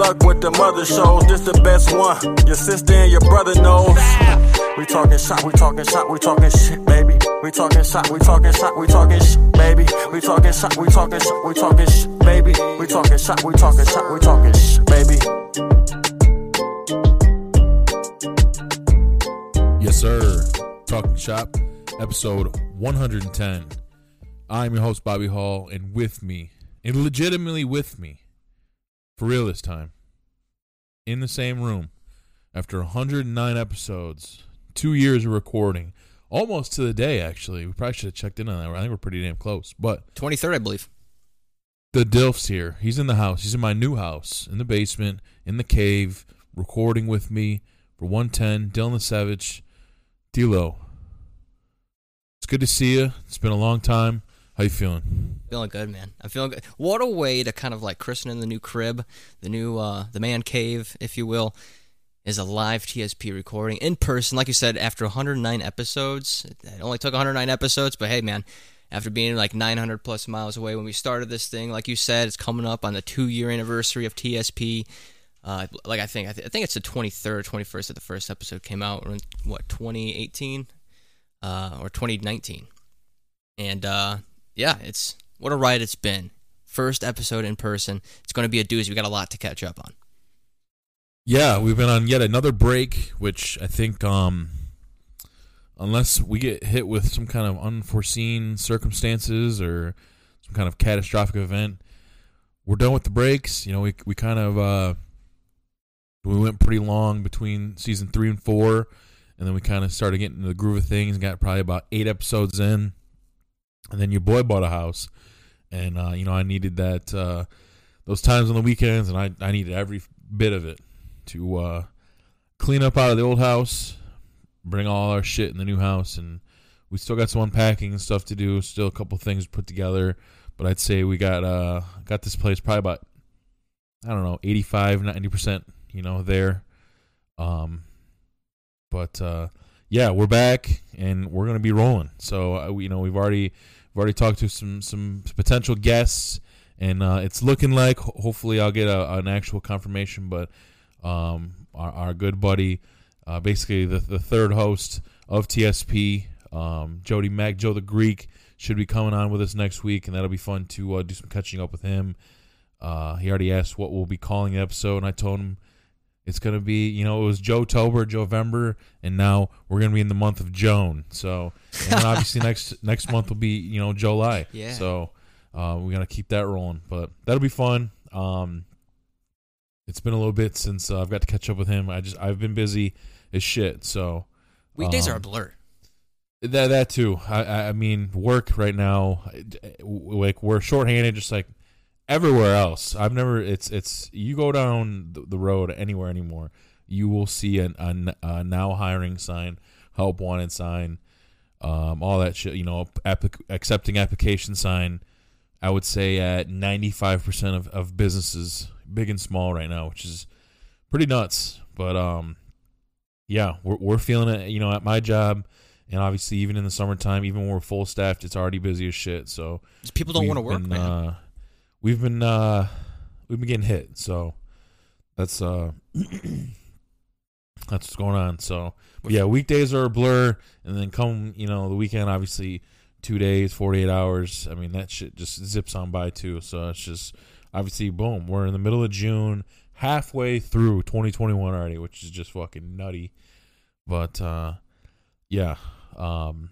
[0.00, 2.16] Luck with the mother shows, this the best one.
[2.46, 4.00] Your sister and your brother knows.
[4.78, 7.18] We talking shot, we talking shot, we talking shit, baby.
[7.42, 9.84] We talking shot, we talking shot, we talking shit, baby.
[10.10, 12.54] We talking shot, we talking shot, we talking shit, baby.
[12.80, 15.16] We talking shot, we talking shot, we talking shit, baby.
[19.84, 20.42] Yes, sir.
[20.86, 21.54] Talking Shop,
[22.00, 23.66] episode 110.
[24.48, 26.52] I'm your host, Bobby Hall, and with me,
[26.82, 28.24] and legitimately with me,
[29.16, 29.92] for real this time,
[31.06, 31.90] in the same room,
[32.54, 34.42] after 109 episodes,
[34.74, 35.92] two years of recording,
[36.28, 37.66] almost to the day, actually.
[37.66, 38.76] We probably should have checked in on that.
[38.76, 39.74] I think we're pretty damn close.
[39.78, 40.88] But 23rd, I believe.
[41.92, 42.76] the Dilf's here.
[42.80, 43.42] He's in the house.
[43.42, 47.62] He's in my new house, in the basement, in the cave, recording with me
[47.98, 48.70] for 110.
[48.70, 49.64] Dylan the Savage.
[50.32, 50.76] Dilo.
[52.38, 53.12] It's good to see you.
[53.26, 54.22] It's been a long time.
[54.60, 55.40] How you feeling?
[55.48, 56.12] Feeling good, man.
[56.20, 56.62] I'm feeling good.
[56.76, 59.06] What a way to kind of like christen in the new crib,
[59.40, 61.56] the new uh the man cave, if you will,
[62.26, 64.36] is a live TSP recording in person.
[64.36, 68.44] Like you said, after 109 episodes, it only took 109 episodes, but hey, man,
[68.92, 72.28] after being like 900 plus miles away when we started this thing, like you said,
[72.28, 74.86] it's coming up on the two year anniversary of TSP.
[75.42, 78.28] Uh, like I think, I, th- I think it's the 23rd, 21st that the first
[78.28, 79.06] episode came out.
[79.06, 80.66] in, What 2018
[81.42, 82.66] uh, or 2019?
[83.56, 84.18] And uh,
[84.54, 86.30] yeah, it's what a ride it's been.
[86.64, 88.00] First episode in person.
[88.22, 88.88] It's going to be a doozy.
[88.88, 89.92] We got a lot to catch up on.
[91.26, 94.48] Yeah, we've been on yet another break, which I think, um,
[95.78, 99.94] unless we get hit with some kind of unforeseen circumstances or
[100.42, 101.82] some kind of catastrophic event,
[102.66, 103.66] we're done with the breaks.
[103.66, 104.94] You know, we we kind of uh,
[106.24, 108.88] we went pretty long between season three and four,
[109.38, 111.16] and then we kind of started getting into the groove of things.
[111.16, 112.92] and Got probably about eight episodes in,
[113.90, 115.08] and then your boy bought a house,
[115.70, 117.44] and uh, you know I needed that uh,
[118.06, 120.02] those times on the weekends, and I I needed every
[120.34, 120.80] bit of it
[121.26, 121.84] to uh,
[122.58, 123.96] clean up out of the old house,
[124.64, 126.40] bring all our shit in the new house, and
[126.90, 128.60] we still got some unpacking and stuff to do.
[128.60, 130.16] Still a couple things put together,
[130.56, 133.00] but I'd say we got uh got this place probably about
[134.04, 136.64] I don't know 85 90 percent you know there,
[137.38, 137.84] um,
[138.90, 139.48] but uh,
[139.88, 142.10] yeah we're back and we're gonna be rolling.
[142.18, 143.52] So uh, you know we've already
[143.92, 146.40] we've already talked to some some potential guests.
[146.82, 150.48] And uh, it's looking like hopefully I'll get a, an actual confirmation, but
[151.04, 152.80] um, our, our good buddy,
[153.26, 158.78] uh, basically the, the third host of TSP, um, Jody Mack, Joe the Greek, should
[158.78, 161.28] be coming on with us next week, and that'll be fun to uh, do some
[161.28, 162.16] catching up with him.
[162.80, 165.58] Uh, he already asked what we'll be calling the episode, and I told him
[166.26, 169.80] it's going to be, you know, it was Joe Tober, Joe November, and now we're
[169.80, 171.04] going to be in the month of Joan.
[171.10, 171.52] So,
[171.90, 174.46] and obviously next next month will be, you know, July.
[174.52, 174.72] Yeah.
[174.72, 175.10] So,
[175.54, 177.90] uh, we're gonna keep that rolling, but that'll be fun.
[178.12, 178.66] Um,
[179.88, 181.90] it's been a little bit since uh, I've got to catch up with him.
[181.90, 182.94] I just I've been busy
[183.32, 183.84] as shit.
[183.84, 184.26] So
[184.76, 185.52] Weekdays are a Um, blur.
[186.42, 187.18] that that too.
[187.28, 189.22] I I I mean, work right now,
[189.82, 191.48] like we're shorthanded, just like
[192.10, 192.94] everywhere else.
[192.94, 193.40] I've never.
[193.40, 196.50] It's it's you go down the, the road anywhere anymore,
[196.86, 199.58] you will see an, a, a now hiring sign,
[199.92, 200.98] help wanted sign,
[201.62, 202.54] um, all that shit.
[202.54, 205.00] You know, applic- accepting application sign.
[205.62, 209.88] I would say at ninety five percent of of businesses, big and small, right now,
[209.88, 210.26] which is
[210.90, 211.60] pretty nuts.
[211.74, 212.36] But um,
[213.28, 214.50] yeah, we're we're feeling it.
[214.50, 215.44] You know, at my job
[215.90, 218.94] and obviously even in the summertime, even when we're full staffed, it's already busy as
[218.94, 219.28] shit.
[219.28, 219.60] So
[219.94, 220.80] people don't want to work, been, man.
[220.80, 221.14] Uh,
[221.82, 222.68] we've been uh,
[223.28, 223.98] we've been getting hit.
[223.98, 224.34] So
[225.16, 226.08] that's uh, that's
[227.68, 228.38] what's going on.
[228.38, 232.62] So but yeah, weekdays are a blur, and then come you know the weekend, obviously
[233.02, 234.48] two days, forty eight hours.
[234.50, 236.40] I mean that shit just zips on by too.
[236.40, 237.14] So it's just
[237.52, 239.44] obviously boom, we're in the middle of June,
[239.74, 243.12] halfway through 2021 already, which is just fucking nutty.
[243.86, 244.54] But uh,
[245.28, 245.56] yeah.
[245.96, 246.50] Um,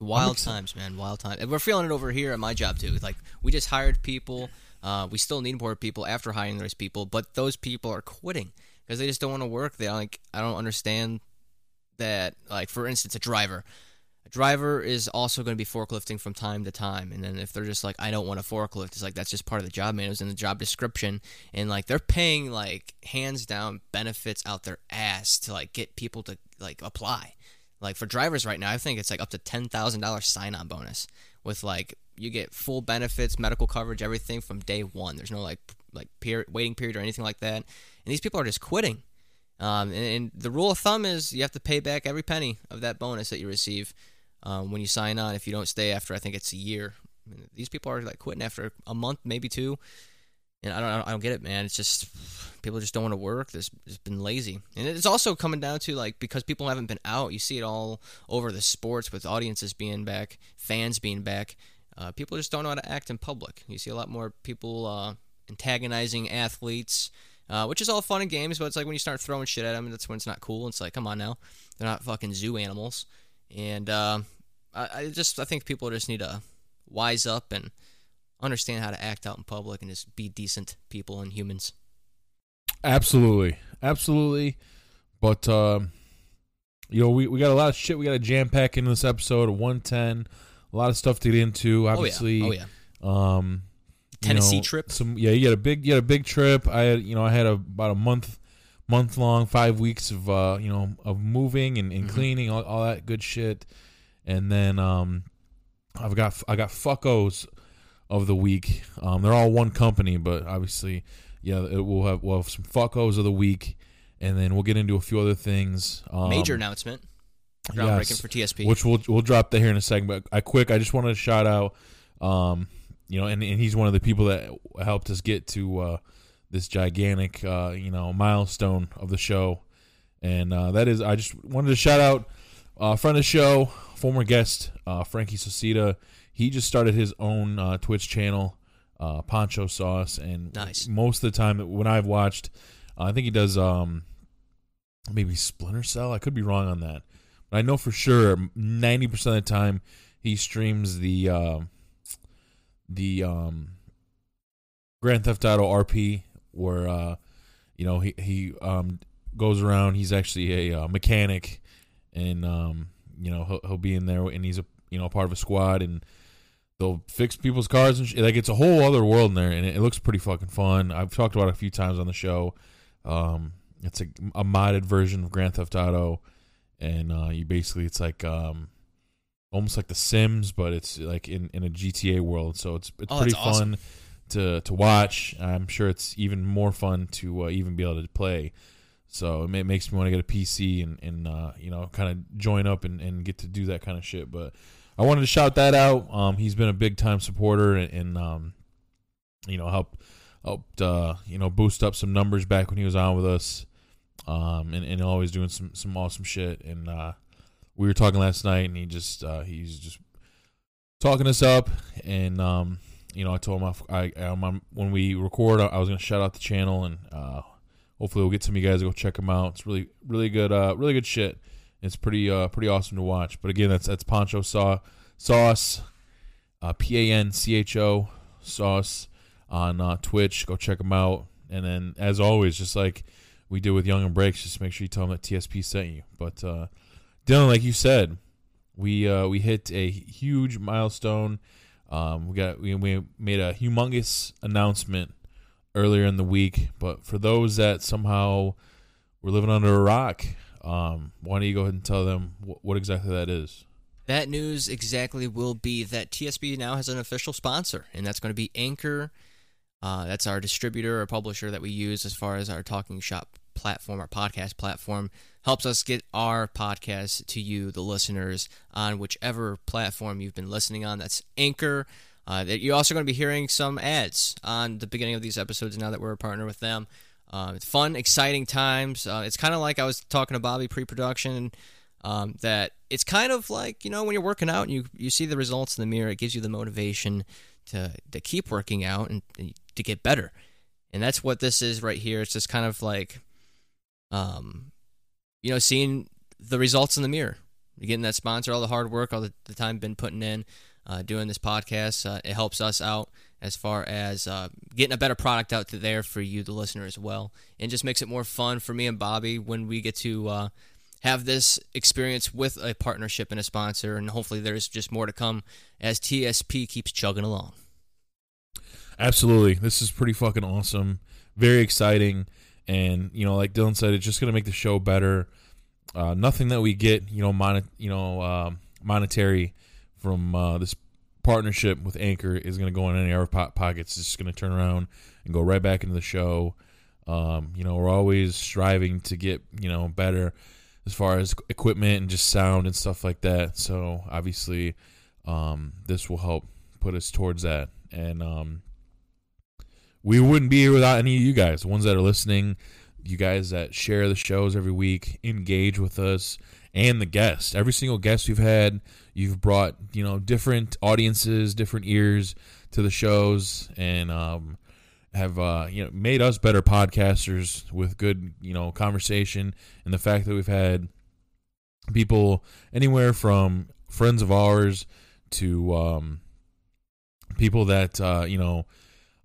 [0.00, 0.96] Wild times, man.
[0.96, 1.40] Wild times.
[1.40, 2.96] And we're feeling it over here at my job too.
[3.02, 4.48] Like we just hired people.
[4.82, 8.50] Uh, we still need more people after hiring those people, but those people are quitting
[8.86, 9.76] because they just don't want to work.
[9.76, 11.20] They like I don't understand
[11.98, 12.34] that.
[12.48, 13.62] Like for instance, a driver.
[14.24, 17.12] a driver is also going to be forklifting from time to time.
[17.12, 19.44] And then if they're just like, I don't want a forklift, it's like that's just
[19.44, 20.06] part of the job, man.
[20.06, 21.20] It was in the job description.
[21.52, 26.22] And like they're paying like hands down benefits out their ass to like get people
[26.24, 27.34] to like apply.
[27.80, 30.54] Like for drivers right now, I think it's like up to ten thousand dollars sign
[30.54, 31.06] on bonus
[31.44, 35.16] with like you get full benefits, medical coverage, everything from day one.
[35.16, 35.60] There's no like
[35.92, 37.56] like period, waiting period or anything like that.
[37.56, 37.64] And
[38.06, 39.02] these people are just quitting.
[39.58, 42.58] Um, and, and, the rule of thumb is you have to pay back every penny
[42.70, 43.92] of that bonus that you receive
[44.42, 45.34] um, when you sign on.
[45.34, 46.94] If you don't stay after, I think it's a year.
[47.26, 49.78] I mean, these people are like quitting after a month, maybe two.
[50.62, 51.64] And I don't, I don't get it, man.
[51.64, 52.08] It's just
[52.62, 53.50] people just don't want to work.
[53.50, 56.98] There's, there's been lazy, and it's also coming down to like because people haven't been
[57.04, 57.32] out.
[57.32, 61.56] You see it all over the sports with audiences being back, fans being back.
[61.96, 63.62] Uh, people just don't know how to act in public.
[63.68, 65.14] You see a lot more people uh,
[65.48, 67.10] antagonizing athletes,
[67.48, 69.64] uh, which is all fun and games, but it's like when you start throwing shit
[69.64, 70.68] at them, that's when it's not cool.
[70.68, 71.36] It's like, come on now,
[71.78, 73.06] they're not fucking zoo animals.
[73.56, 74.20] And uh,
[74.74, 76.42] I, I just I think people just need to
[76.88, 77.70] wise up and
[78.42, 81.72] understand how to act out in public and just be decent people and humans.
[82.82, 84.56] Absolutely, absolutely.
[85.20, 85.80] But uh,
[86.88, 88.90] you know, we, we got a lot of shit we got to jam pack into
[88.90, 90.26] this episode of one ten.
[90.72, 91.88] A lot of stuff to get into.
[91.88, 92.64] Obviously, oh yeah,
[93.02, 93.36] oh, yeah.
[93.36, 93.62] Um,
[94.20, 94.92] Tennessee know, trip.
[94.92, 96.68] Some yeah, you had a big you had a big trip.
[96.68, 98.38] I had you know I had a, about a month
[98.88, 102.14] month long, five weeks of uh you know of moving and, and mm-hmm.
[102.14, 103.66] cleaning all, all that good shit,
[104.26, 105.24] and then um
[105.98, 107.46] I've got I got fuckos
[108.10, 108.82] of the week.
[109.00, 111.04] Um, they're all one company, but obviously
[111.42, 113.76] yeah, it, we'll have we'll have some fuckos of the week,
[114.20, 116.02] and then we'll get into a few other things.
[116.10, 117.02] Um, Major announcement.
[117.70, 120.08] Groundbreaking yes, for TSP, which we'll we'll drop that here in a second.
[120.08, 121.74] But I quick, I just wanted to shout out.
[122.20, 122.68] Um,
[123.08, 124.50] you know, and, and he's one of the people that
[124.82, 125.96] helped us get to uh,
[126.50, 129.60] this gigantic, uh, you know, milestone of the show,
[130.22, 132.28] and uh, that is I just wanted to shout out
[132.78, 135.96] uh, friend of the show, former guest uh, Frankie Sosita.
[136.40, 138.56] He just started his own uh, Twitch channel,
[138.98, 140.88] uh, Pancho Sauce, and nice.
[140.88, 142.48] most of the time when I've watched,
[142.98, 144.04] uh, I think he does um,
[145.12, 146.14] maybe Splinter Cell.
[146.14, 147.02] I could be wrong on that,
[147.50, 149.82] but I know for sure ninety percent of the time
[150.18, 151.60] he streams the uh,
[152.88, 153.72] the um,
[155.02, 156.22] Grand Theft Auto RP,
[156.52, 157.16] where uh,
[157.76, 158.98] you know he he um,
[159.36, 159.96] goes around.
[159.96, 161.60] He's actually a uh, mechanic,
[162.14, 162.88] and um,
[163.20, 165.36] you know he'll, he'll be in there, and he's a you know part of a
[165.36, 166.02] squad, and
[166.80, 169.64] they'll fix people's cars and sh- like it's a whole other world in there, and
[169.64, 170.90] it, it, looks pretty fucking fun.
[170.90, 172.54] I've talked about it a few times on the show.
[173.04, 176.20] Um, it's a, a modded version of Grand Theft Auto,
[176.80, 178.68] and uh, you basically it's like um,
[179.52, 182.56] almost like The Sims, but it's like in, in a GTA world.
[182.56, 183.72] So it's it's oh, pretty awesome.
[183.72, 183.78] fun
[184.30, 185.36] to to watch.
[185.38, 188.52] I'm sure it's even more fun to uh, even be able to play.
[189.12, 192.10] So it, makes me want to get a PC and and uh, you know kind
[192.10, 194.30] of join up and, and get to do that kind of shit.
[194.30, 194.54] But
[194.98, 196.12] I wanted to shout that out.
[196.12, 198.54] Um, he's been a big time supporter and, and um,
[199.46, 200.02] you know helped
[200.44, 203.66] helped uh, you know boost up some numbers back when he was on with us.
[204.26, 207.12] Um, and, and always doing some some awesome shit and uh
[207.80, 209.98] we were talking last night, and he just uh, he's just
[211.00, 211.70] talking us up,
[212.04, 212.78] and um,
[213.14, 214.34] you know, I told him I, I
[214.74, 217.40] when we record, I was gonna shout out the channel, and uh,
[217.98, 219.54] hopefully we'll get some of you guys to go check him out.
[219.54, 221.38] It's really really good, uh, really good shit.
[221.82, 223.40] It's pretty uh, pretty awesome to watch.
[223.40, 224.78] But again, that's that's Pancho Saw
[225.16, 225.82] Sauce,
[226.60, 228.08] uh, P A N C H O
[228.40, 229.08] Sauce
[229.48, 230.46] on uh, Twitch.
[230.46, 231.26] Go check them out.
[231.48, 233.04] And then, as always, just like
[233.48, 235.88] we did with Young and Breaks, just make sure you tell them that TSP sent
[235.88, 236.02] you.
[236.18, 236.66] But uh,
[237.26, 238.18] Dylan, like you said,
[238.76, 241.40] we uh, we hit a huge milestone.
[241.90, 245.12] Um, we got we, we made a humongous announcement
[245.74, 248.54] earlier in the week, but for those that somehow
[249.22, 250.24] were living under a rock,
[250.62, 253.64] um, why don't you go ahead and tell them what, what exactly that is?
[254.06, 258.30] That news exactly will be that TSP now has an official sponsor, and that's going
[258.30, 259.12] to be Anchor.
[259.82, 263.38] Uh, that's our distributor or publisher that we use as far as our Talking Shop
[263.54, 265.10] platform, our podcast platform
[265.44, 270.84] helps us get our podcast to you, the listeners, on whichever platform you've been listening
[270.84, 270.98] on.
[270.98, 271.86] That's Anchor.
[272.26, 275.78] Uh, you're also going to be hearing some ads on the beginning of these episodes
[275.78, 276.86] now that we're a partner with them.
[277.32, 279.06] It's fun, exciting times.
[279.06, 281.52] Uh, it's kind of like I was talking to Bobby pre-production.
[282.02, 285.10] Um, that it's kind of like you know when you're working out and you you
[285.10, 287.24] see the results in the mirror, it gives you the motivation
[287.66, 290.32] to to keep working out and, and to get better.
[290.92, 292.20] And that's what this is right here.
[292.22, 293.20] It's just kind of like,
[294.10, 294.72] um,
[295.42, 296.08] you know, seeing
[296.40, 297.36] the results in the mirror,
[297.80, 300.44] getting that sponsor, all the hard work, all the, the time been putting in,
[300.86, 303.10] uh, doing this podcast, uh, it helps us out
[303.42, 306.98] as far as uh, getting a better product out there for you, the listener, as
[306.98, 310.28] well, and just makes it more fun for me and Bobby when we get to
[310.28, 310.48] uh,
[311.00, 315.12] have this experience with a partnership and a sponsor, and hopefully there's just more to
[315.12, 315.42] come
[315.80, 317.52] as TSP keeps chugging along.
[318.98, 319.54] Absolutely.
[319.54, 321.00] This is pretty fucking awesome.
[321.36, 322.26] Very exciting.
[322.68, 325.26] And, you know, like Dylan said, it's just going to make the show better.
[325.94, 328.50] Uh, nothing that we get, you know, mon- you know, uh,
[328.82, 329.54] monetary
[329.98, 330.74] from uh, this
[331.22, 333.96] partnership with Anchor is going to go in any of our po- pockets.
[333.96, 334.88] It's just going to turn around
[335.24, 336.54] and go right back into the show.
[337.06, 340.32] Um, you know, we're always striving to get, you know, better
[340.86, 343.56] as far as equipment and just sound and stuff like that.
[343.56, 344.74] So obviously,
[345.26, 346.46] um, this will help
[346.80, 347.68] put us towards that.
[347.92, 348.62] And um,
[350.02, 352.56] we wouldn't be here without any of you guys, the ones that are listening,
[353.04, 356.38] you guys that share the shows every week, engage with us,
[356.74, 357.54] and the guests.
[357.54, 358.80] Every single guest we've had,
[359.14, 362.34] you've brought you know different audiences, different ears
[362.72, 364.56] to the shows, and um,
[365.14, 369.54] have uh, you know made us better podcasters with good you know conversation.
[369.84, 370.88] And the fact that we've had
[371.92, 374.86] people anywhere from friends of ours
[375.30, 376.20] to um,
[377.38, 378.66] people that uh, you know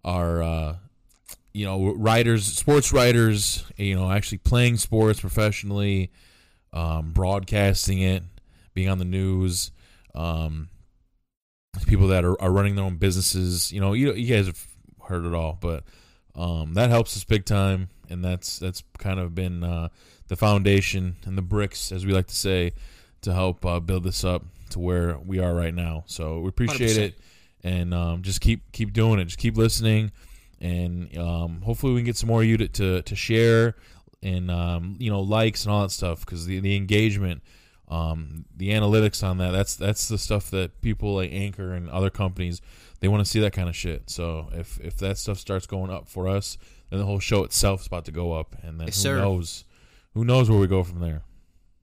[0.03, 0.75] are uh,
[1.55, 6.12] you know writers, sports writers, you know actually playing sports professionally,
[6.74, 8.24] um, broadcasting it,
[8.74, 9.71] being on the news.
[10.13, 10.69] Um,
[11.88, 13.71] people that are, are running their own businesses.
[13.71, 14.67] You know, you you guys have
[15.07, 15.83] heard it all, but
[16.35, 19.88] um, that helps us big time, and that's that's kind of been uh,
[20.27, 22.74] the foundation and the bricks, as we like to say,
[23.21, 26.03] to help uh, build this up to where we are right now.
[26.07, 27.00] So we appreciate 100%.
[27.00, 27.19] it,
[27.63, 29.25] and um, just keep keep doing it.
[29.25, 30.12] Just keep listening,
[30.65, 33.75] and um, hopefully we can get some more of you to to, to share
[34.24, 37.41] and um, you know likes and all that stuff because the the engagement.
[37.88, 42.10] Um, the analytics on that that's that's the stuff that people like anchor and other
[42.10, 42.60] companies
[43.00, 45.91] they want to see that kind of shit so if if that stuff starts going
[45.91, 46.57] up for us
[46.89, 49.17] then the whole show itself is about to go up and then Yes, who sir.
[49.19, 49.65] knows
[50.15, 51.22] who knows where we go from there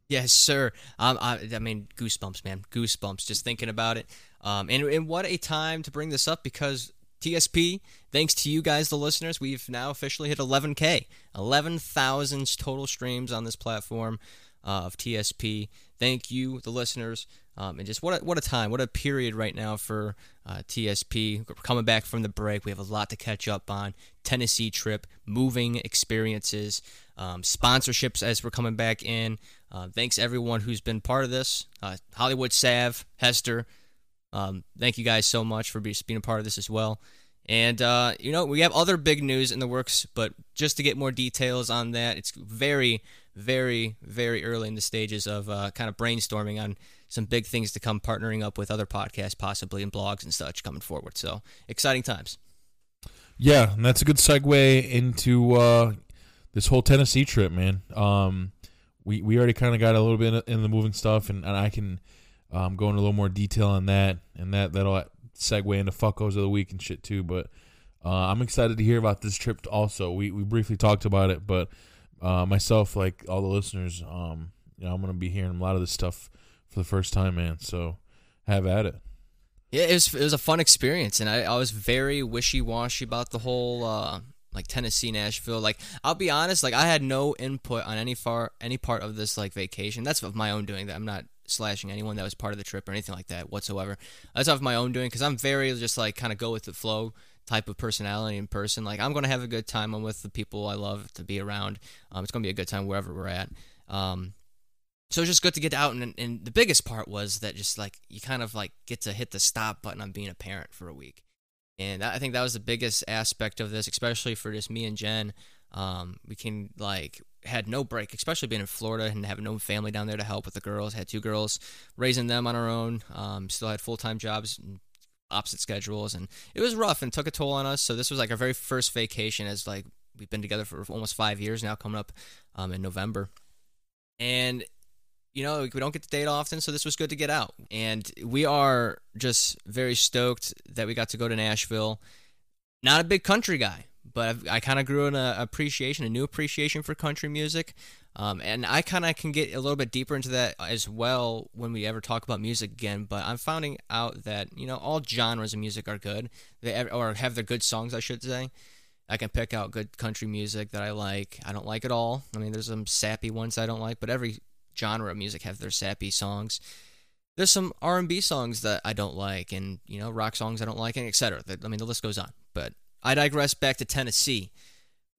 [0.09, 0.73] Yes, sir.
[0.99, 4.07] Um, I, I mean, goosebumps, man, goosebumps just thinking about it.
[4.41, 8.63] Um, and and what a time to bring this up because TSP, thanks to you
[8.63, 14.19] guys, the listeners, we've now officially hit 11k, 11,000 total streams on this platform
[14.65, 15.69] uh, of TSP.
[15.99, 17.27] Thank you, the listeners.
[17.57, 20.63] Um, and just what a, what a time, what a period right now for uh,
[20.67, 21.47] TSP.
[21.49, 23.95] We're coming back from the break, we have a lot to catch up on.
[24.25, 26.81] Tennessee trip, moving experiences,
[27.19, 29.39] um, sponsorships as we're coming back in.
[29.71, 31.67] Uh, thanks everyone who's been part of this.
[31.83, 33.67] Uh, Hollywood Sav, Hester,
[34.33, 37.01] um, thank you guys so much for be, being a part of this as well.
[37.47, 40.83] And uh, you know we have other big news in the works, but just to
[40.83, 43.03] get more details on that, it's very,
[43.35, 46.77] very, very early in the stages of uh, kind of brainstorming on
[47.09, 50.63] some big things to come, partnering up with other podcasts, possibly and blogs and such
[50.63, 51.19] coming forward.
[51.19, 52.39] So exciting times.
[53.39, 55.93] Yeah, and that's a good segue into uh,
[56.53, 57.83] this whole Tennessee trip, man.
[57.95, 58.53] Um,
[59.05, 61.57] we we already kind of got a little bit in the moving stuff, and, and
[61.57, 62.01] I can
[62.53, 65.05] um, go into a little more detail on that, and that that'll
[65.37, 67.23] segue into fuckos of the week and shit too.
[67.23, 67.49] But
[68.05, 69.67] uh, I'm excited to hear about this trip.
[69.71, 71.69] Also, we we briefly talked about it, but
[72.21, 75.75] uh, myself, like all the listeners, um, you know, I'm gonna be hearing a lot
[75.75, 76.31] of this stuff
[76.69, 77.59] for the first time, man.
[77.59, 77.99] So
[78.47, 78.97] have at it.
[79.71, 83.05] Yeah, it was it was a fun experience, and I, I was very wishy washy
[83.05, 84.21] about the whole uh,
[84.53, 85.61] like Tennessee Nashville.
[85.61, 89.17] Like I'll be honest, like I had no input on any far any part of
[89.17, 90.05] this like vacation.
[90.05, 90.89] That's of my own doing.
[90.89, 93.51] That I'm not slashing anyone that was part of the trip or anything like that
[93.51, 93.97] whatsoever.
[94.35, 96.73] That's off my own doing because I'm very just like kind of go with the
[96.73, 97.15] flow
[97.47, 98.85] type of personality in person.
[98.85, 99.95] Like I'm gonna have a good time.
[99.95, 101.79] I'm with the people I love to be around.
[102.11, 103.51] Um, it's gonna be a good time wherever we're at.
[103.89, 104.35] Um,
[105.13, 107.77] so it's just good to get out and, and the biggest part was that just
[107.77, 110.73] like you kind of like get to hit the stop button on being a parent
[110.73, 111.23] for a week
[111.79, 114.97] and i think that was the biggest aspect of this especially for just me and
[114.97, 115.33] jen
[115.73, 119.91] um, we can like had no break especially being in florida and having no family
[119.91, 120.95] down there to help with the girls.
[120.95, 121.59] Had two girls
[121.97, 123.03] raising them on our own.
[123.13, 124.81] Um, still had full-time jobs and
[125.31, 126.15] opposite schedules.
[126.15, 127.81] And it was rough and took a toll on us.
[127.81, 129.87] So this was like our very first vacation as like
[130.19, 132.13] we've been together for almost five years now coming up
[132.55, 133.31] um, in november.
[134.21, 134.65] And
[135.35, 137.55] you know, we don't get to date often, so this was good to get out.
[137.71, 142.03] And we are just very stoked that we got to go to Nashville.
[142.83, 146.11] Not a big country guy, but I've, I kind of grew an uh, appreciation, a
[146.11, 147.75] new appreciation for country music.
[148.15, 151.49] Um, and I kind of can get a little bit deeper into that as well
[151.55, 153.05] when we ever talk about music again.
[153.05, 156.29] But I'm finding out that you know all genres of music are good,
[156.61, 158.51] they or have their good songs, I should say.
[159.09, 161.39] I can pick out good country music that I like.
[161.45, 162.23] I don't like it all.
[162.35, 164.39] I mean, there's some sappy ones I don't like, but every
[164.77, 166.61] genre of music have their sappy songs.
[167.37, 170.79] There's some R&B songs that I don't like, and you know, rock songs I don't
[170.79, 171.43] like, and etc.
[171.65, 172.31] I mean, the list goes on.
[172.55, 173.55] But I digress.
[173.55, 174.51] Back to Tennessee.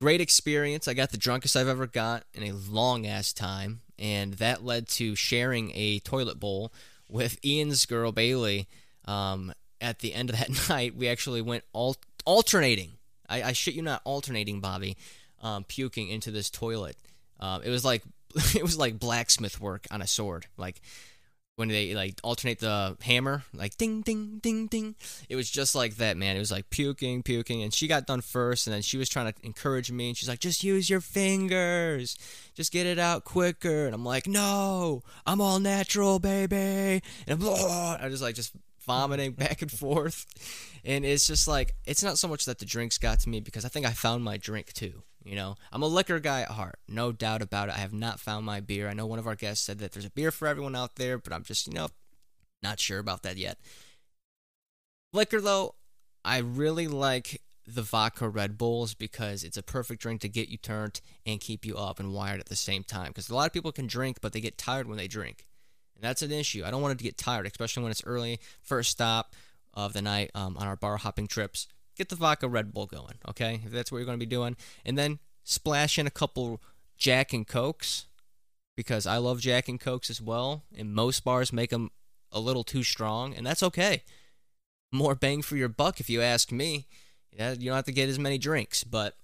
[0.02, 0.88] Great experience.
[0.88, 3.82] I got the drunkest I've ever got in a long ass time.
[4.00, 6.74] and that led to sharing a toilet bowl
[7.08, 8.68] with Ian's girl Bailey.
[9.06, 12.94] Um, at the end of that night, we actually went al- alternating.
[13.30, 14.98] I, I shit you not, alternating, Bobby,
[15.42, 16.98] um, puking into this toilet.
[17.40, 18.04] Um, it was like
[18.56, 20.48] it was like blacksmith work on a sword.
[20.58, 20.82] Like
[21.56, 24.96] when they like alternate the hammer, like ding ding ding ding.
[25.30, 26.36] It was just like that, man.
[26.36, 29.32] It was like puking, puking, and she got done first, and then she was trying
[29.32, 32.18] to encourage me, and she's like, "Just use your fingers,
[32.56, 36.56] just get it out quicker." And I'm like, "No, I'm all natural, baby."
[37.28, 38.54] And I'm, blah, I just like just
[38.86, 40.26] vomiting back and forth,
[40.84, 43.66] and it's just like it's not so much that the drinks got to me because
[43.66, 45.04] I think I found my drink too.
[45.24, 47.76] You know, I'm a liquor guy at heart, no doubt about it.
[47.76, 48.90] I have not found my beer.
[48.90, 51.18] I know one of our guests said that there's a beer for everyone out there,
[51.18, 51.88] but I'm just, you know,
[52.62, 53.58] not sure about that yet.
[55.14, 55.76] Liquor, though,
[56.26, 60.58] I really like the vodka Red Bulls because it's a perfect drink to get you
[60.58, 63.08] turned and keep you up and wired at the same time.
[63.08, 65.46] Because a lot of people can drink, but they get tired when they drink.
[65.96, 66.64] And that's an issue.
[66.66, 69.34] I don't want it to get tired, especially when it's early, first stop
[69.74, 73.16] of the night um, on our bar hopping trips get the vodka Red Bull going,
[73.30, 73.62] okay?
[73.66, 74.56] If that's what you're going to be doing.
[74.86, 76.62] And then splash in a couple
[76.98, 78.06] Jack and Cokes
[78.76, 80.64] because I love Jack and Cokes as well.
[80.76, 81.92] And most bars make them
[82.32, 84.04] a little too strong, and that's okay.
[84.92, 86.88] More bang for your buck if you ask me.
[87.32, 89.16] Yeah, you don't have to get as many drinks, but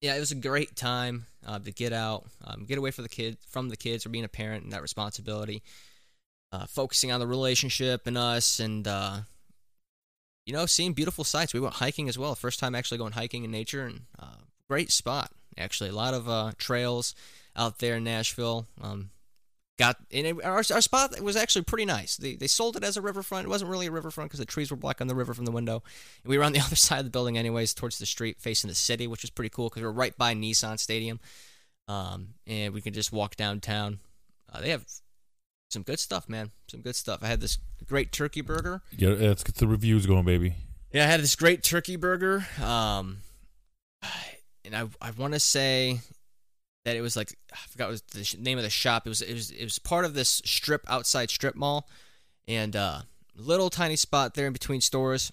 [0.00, 3.08] yeah, it was a great time uh, to get out, um, get away from the
[3.08, 5.62] kid, from the kids, or being a parent and that responsibility.
[6.52, 9.18] Uh, focusing on the relationship and us, and uh,
[10.46, 11.54] you know, seeing beautiful sights.
[11.54, 12.34] We went hiking as well.
[12.34, 14.36] First time actually going hiking in nature, and uh,
[14.68, 15.90] great spot actually.
[15.90, 17.14] A lot of uh, trails
[17.56, 18.66] out there in Nashville.
[18.80, 19.10] Um,
[19.78, 22.16] got in it, our, our spot was actually pretty nice.
[22.16, 23.46] They they sold it as a riverfront.
[23.46, 25.82] It wasn't really a riverfront because the trees were blocking the river from the window.
[26.22, 28.68] And we were on the other side of the building, anyways, towards the street facing
[28.68, 31.20] the city, which was pretty cool because we were right by Nissan Stadium.
[31.86, 33.98] Um, and we could just walk downtown.
[34.50, 34.86] Uh, they have
[35.70, 36.50] some good stuff, man.
[36.68, 37.20] Some good stuff.
[37.22, 38.82] I had this great turkey burger.
[38.96, 40.54] Yeah, let's get the reviews going, baby.
[40.92, 42.46] Yeah, I had this great turkey burger.
[42.62, 43.18] Um,
[44.64, 46.00] and I I want to say
[46.84, 49.06] that it was like I forgot what was the name of the shop.
[49.06, 51.88] It was it was it was part of this strip outside strip mall,
[52.46, 53.00] and uh,
[53.36, 55.32] little tiny spot there in between stores.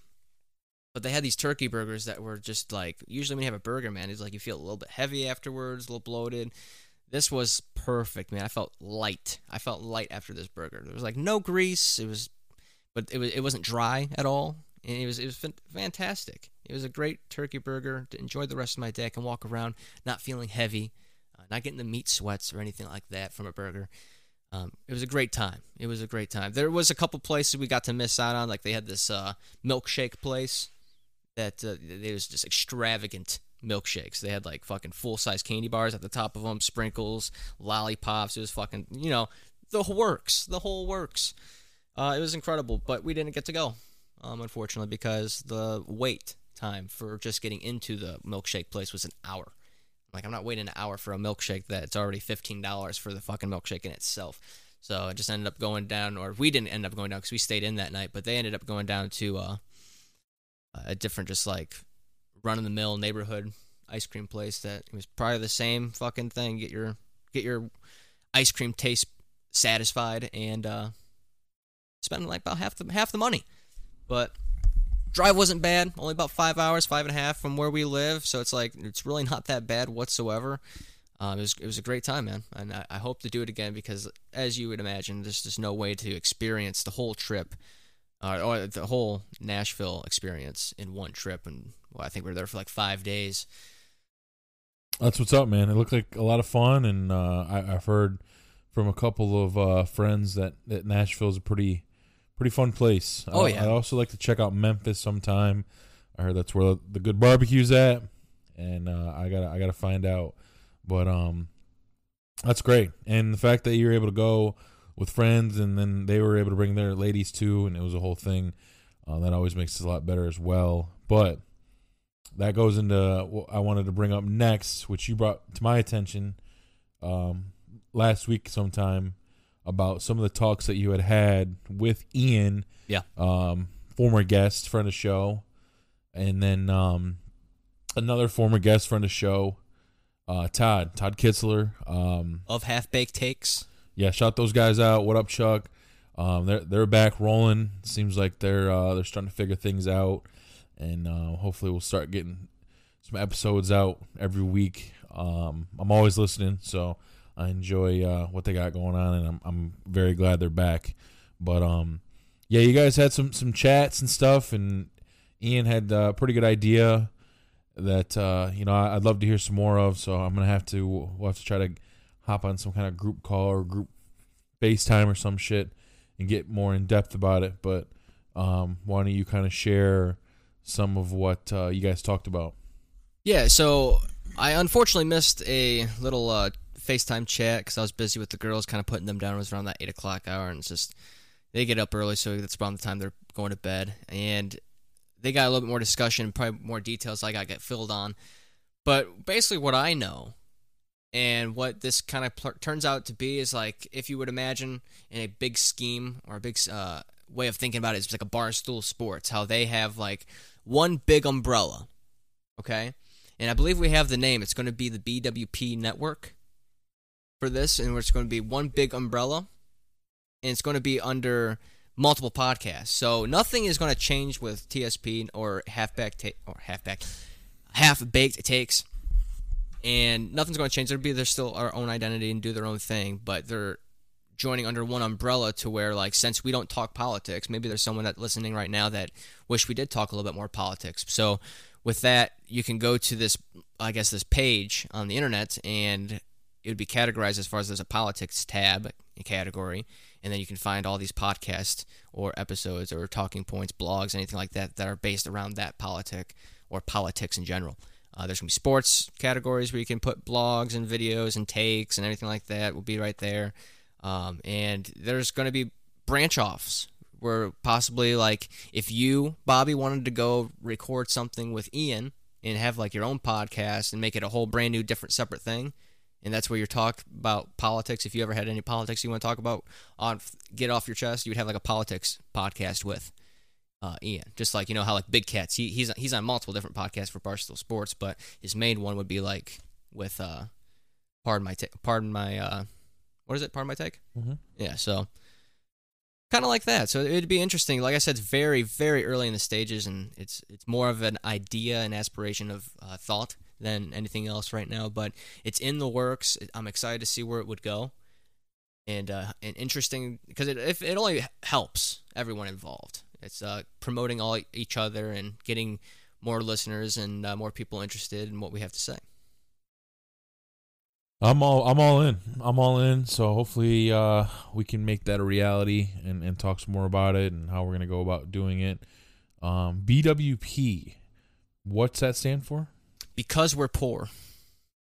[0.93, 3.60] But they had these turkey burgers that were just like usually when you have a
[3.60, 6.51] burger, man, it's like you feel a little bit heavy afterwards, a little bloated.
[7.12, 8.43] This was perfect, man.
[8.43, 9.39] I felt light.
[9.50, 10.82] I felt light after this burger.
[10.84, 12.00] There was like no grease.
[12.00, 12.30] It was,
[12.95, 16.50] but it was it wasn't dry at all, and it was it was fantastic.
[16.65, 19.10] It was a great turkey burger to enjoy the rest of my day.
[19.10, 20.93] Can walk around not feeling heavy,
[21.38, 23.89] uh, not getting the meat sweats or anything like that from a burger.
[24.54, 25.62] Um, it was a great time.
[25.78, 26.54] It was a great time.
[26.54, 29.10] There was a couple places we got to miss out on, like they had this
[29.10, 29.34] uh,
[29.65, 30.69] milkshake place
[31.36, 34.19] that uh, it was just extravagant milkshakes.
[34.19, 38.38] They had like fucking full size candy bars at the top of them, sprinkles, lollipops.
[38.38, 39.30] It was fucking, you know,
[39.71, 41.34] the works, the whole works.
[41.95, 43.76] Uh, it was incredible, but we didn't get to go,
[44.21, 49.12] um, unfortunately, because the wait time for just getting into the milkshake place was an
[49.26, 49.52] hour.
[50.13, 53.50] Like, I'm not waiting an hour for a milkshake that's already $15 for the fucking
[53.50, 54.39] milkshake in itself.
[54.82, 57.32] So I just ended up going down, or we didn't end up going down because
[57.32, 59.56] we stayed in that night, but they ended up going down to uh,
[60.74, 61.76] a different, just like
[62.43, 63.54] run of the mill neighborhood
[63.91, 66.58] ice cream place that was probably the same fucking thing.
[66.58, 66.95] Get your
[67.34, 67.69] get your
[68.34, 69.06] ice cream taste
[69.51, 70.89] satisfied and uh,
[72.01, 73.43] spend like about half the half the money.
[74.08, 74.32] But
[75.12, 75.93] drive wasn't bad.
[75.97, 78.25] Only about five hours, five and a half from where we live.
[78.25, 80.60] So it's like it's really not that bad whatsoever.
[81.19, 83.43] Um, it was it was a great time, man, and I, I hope to do
[83.43, 87.13] it again because, as you would imagine, there's just no way to experience the whole
[87.13, 87.54] trip
[88.21, 91.45] uh, or the whole Nashville experience in one trip.
[91.45, 93.47] And well, I think we were there for like five days.
[94.99, 95.69] That's what's up, man.
[95.69, 98.19] It looked like a lot of fun, and uh, I, have heard
[98.71, 101.86] from a couple of uh, friends that, that Nashville is a pretty
[102.38, 103.25] pretty fun place.
[103.27, 103.65] Oh yeah.
[103.65, 105.65] I also like to check out Memphis sometime.
[106.17, 108.03] I heard that's where the good barbecue's at,
[108.57, 110.36] and uh, I gotta I gotta find out.
[110.86, 111.47] But um,
[112.43, 114.55] that's great, and the fact that you're able to go
[114.95, 117.95] with friends, and then they were able to bring their ladies too, and it was
[117.95, 118.54] a whole thing.
[119.08, 120.89] Uh, that always makes it a lot better as well.
[121.08, 121.39] But
[122.38, 125.77] that goes into what I wanted to bring up next, which you brought to my
[125.77, 126.36] attention
[127.01, 127.54] um,
[127.93, 129.15] last week sometime
[129.65, 134.69] about some of the talks that you had had with Ian, yeah, um, former guest,
[134.69, 135.43] friend of the show,
[136.13, 137.17] and then um,
[137.95, 139.58] another former guest, friend of the show,
[140.27, 143.65] uh, Todd, Todd Kitzler um, of Half Baked Takes
[144.01, 145.05] yeah, shout those guys out.
[145.05, 145.69] What up, Chuck?
[146.17, 147.69] Um, they're they're back rolling.
[147.83, 150.23] Seems like they're uh, they're starting to figure things out,
[150.75, 152.47] and uh, hopefully we'll start getting
[153.01, 154.93] some episodes out every week.
[155.13, 156.97] Um, I'm always listening, so
[157.37, 160.95] I enjoy uh, what they got going on, and I'm I'm very glad they're back.
[161.39, 162.01] But um,
[162.47, 164.89] yeah, you guys had some some chats and stuff, and
[165.43, 167.11] Ian had a pretty good idea
[167.75, 169.99] that uh, you know I'd love to hear some more of.
[169.99, 171.75] So I'm gonna have to we'll have to try to
[172.23, 173.89] hop on some kind of group call or group
[174.62, 175.71] FaceTime or some shit
[176.19, 177.62] and get more in depth about it.
[177.62, 177.88] But
[178.36, 180.17] um, why don't you kind of share
[180.63, 182.53] some of what uh, you guys talked about?
[183.23, 183.99] Yeah, so
[184.38, 188.65] I unfortunately missed a little uh, FaceTime chat because I was busy with the girls,
[188.65, 189.36] kind of putting them down.
[189.36, 190.95] It was around that eight o'clock hour, and it's just
[191.53, 194.57] they get up early, so that's around the time they're going to bed, and
[195.19, 198.15] they got a little bit more discussion, probably more details I got get filled on.
[198.84, 200.34] But basically, what I know
[201.13, 204.30] and what this kind of pl- turns out to be is like if you would
[204.30, 208.12] imagine in a big scheme or a big uh, way of thinking about it, it's
[208.12, 210.26] like a barstool sports, how they have like
[210.63, 211.88] one big umbrella,
[212.60, 212.93] okay?
[213.39, 214.41] And I believe we have the name.
[214.41, 216.36] It's going to be the BWP network
[217.41, 219.47] for this, and it's going to be one big umbrella,
[220.43, 221.58] and it's going to be under
[221.97, 222.88] multiple podcasts.
[222.88, 227.02] So nothing is going to change with TSP or halfback ta- or halfback
[227.74, 228.84] half baked takes
[229.84, 230.89] and nothing's going to change.
[230.89, 233.78] There'll be they're still our own identity and do their own thing, but they're
[234.38, 238.06] joining under one umbrella to where like since we don't talk politics, maybe there's someone
[238.06, 239.12] that listening right now that
[239.48, 241.06] wish we did talk a little bit more politics.
[241.08, 241.39] So
[241.84, 243.38] with that, you can go to this
[243.80, 246.20] I guess this page on the internet and
[246.63, 248.91] it would be categorized as far as there's a politics tab
[249.24, 249.86] category
[250.24, 254.38] and then you can find all these podcasts or episodes or talking points, blogs, anything
[254.38, 256.36] like that that are based around that politic
[256.70, 257.78] or politics in general.
[258.15, 261.47] Uh, there's going to be sports categories where you can put blogs and videos and
[261.47, 263.54] takes and everything like that will be right there.
[264.04, 265.71] Um, and there's going to be
[266.06, 266.88] branch offs
[267.19, 272.12] where possibly like if you Bobby wanted to go record something with Ian
[272.43, 275.41] and have like your own podcast and make it a whole brand new different separate
[275.41, 275.74] thing
[276.24, 279.21] and that's where you talk about politics if you ever had any politics you want
[279.21, 279.63] to talk about
[280.00, 280.19] on
[280.56, 283.12] get off your chest you would have like a politics podcast with
[283.82, 284.24] uh, Ian.
[284.36, 287.10] Just like you know how like Big Cats, he, he's he's on multiple different podcasts
[287.10, 289.60] for Barstool Sports, but his main one would be like
[289.94, 290.44] with uh,
[291.24, 292.63] pardon my ta- pardon my uh,
[293.26, 293.54] what is it?
[293.54, 294.00] Pardon my take.
[294.17, 294.34] Mm-hmm.
[294.58, 295.08] Yeah, so
[296.32, 296.89] kind of like that.
[296.89, 297.82] So it'd be interesting.
[297.82, 301.02] Like I said, it's very very early in the stages, and it's it's more of
[301.02, 304.89] an idea and aspiration of uh, thought than anything else right now.
[304.89, 305.13] But
[305.44, 306.38] it's in the works.
[306.54, 307.91] I'm excited to see where it would go.
[308.88, 314.19] And, uh, and interesting because it, if it only helps everyone involved it's uh, promoting
[314.19, 315.79] all each other and getting
[316.21, 318.97] more listeners and uh, more people interested in what we have to say.
[321.23, 322.17] I'm all I'm all in.
[322.39, 323.05] I'm all in.
[323.05, 327.15] So hopefully uh, we can make that a reality and, and talk some more about
[327.15, 328.84] it and how we're gonna go about doing it.
[329.41, 330.95] Um, BWP,
[331.63, 332.67] what's that stand for?
[333.15, 334.10] Because we're poor.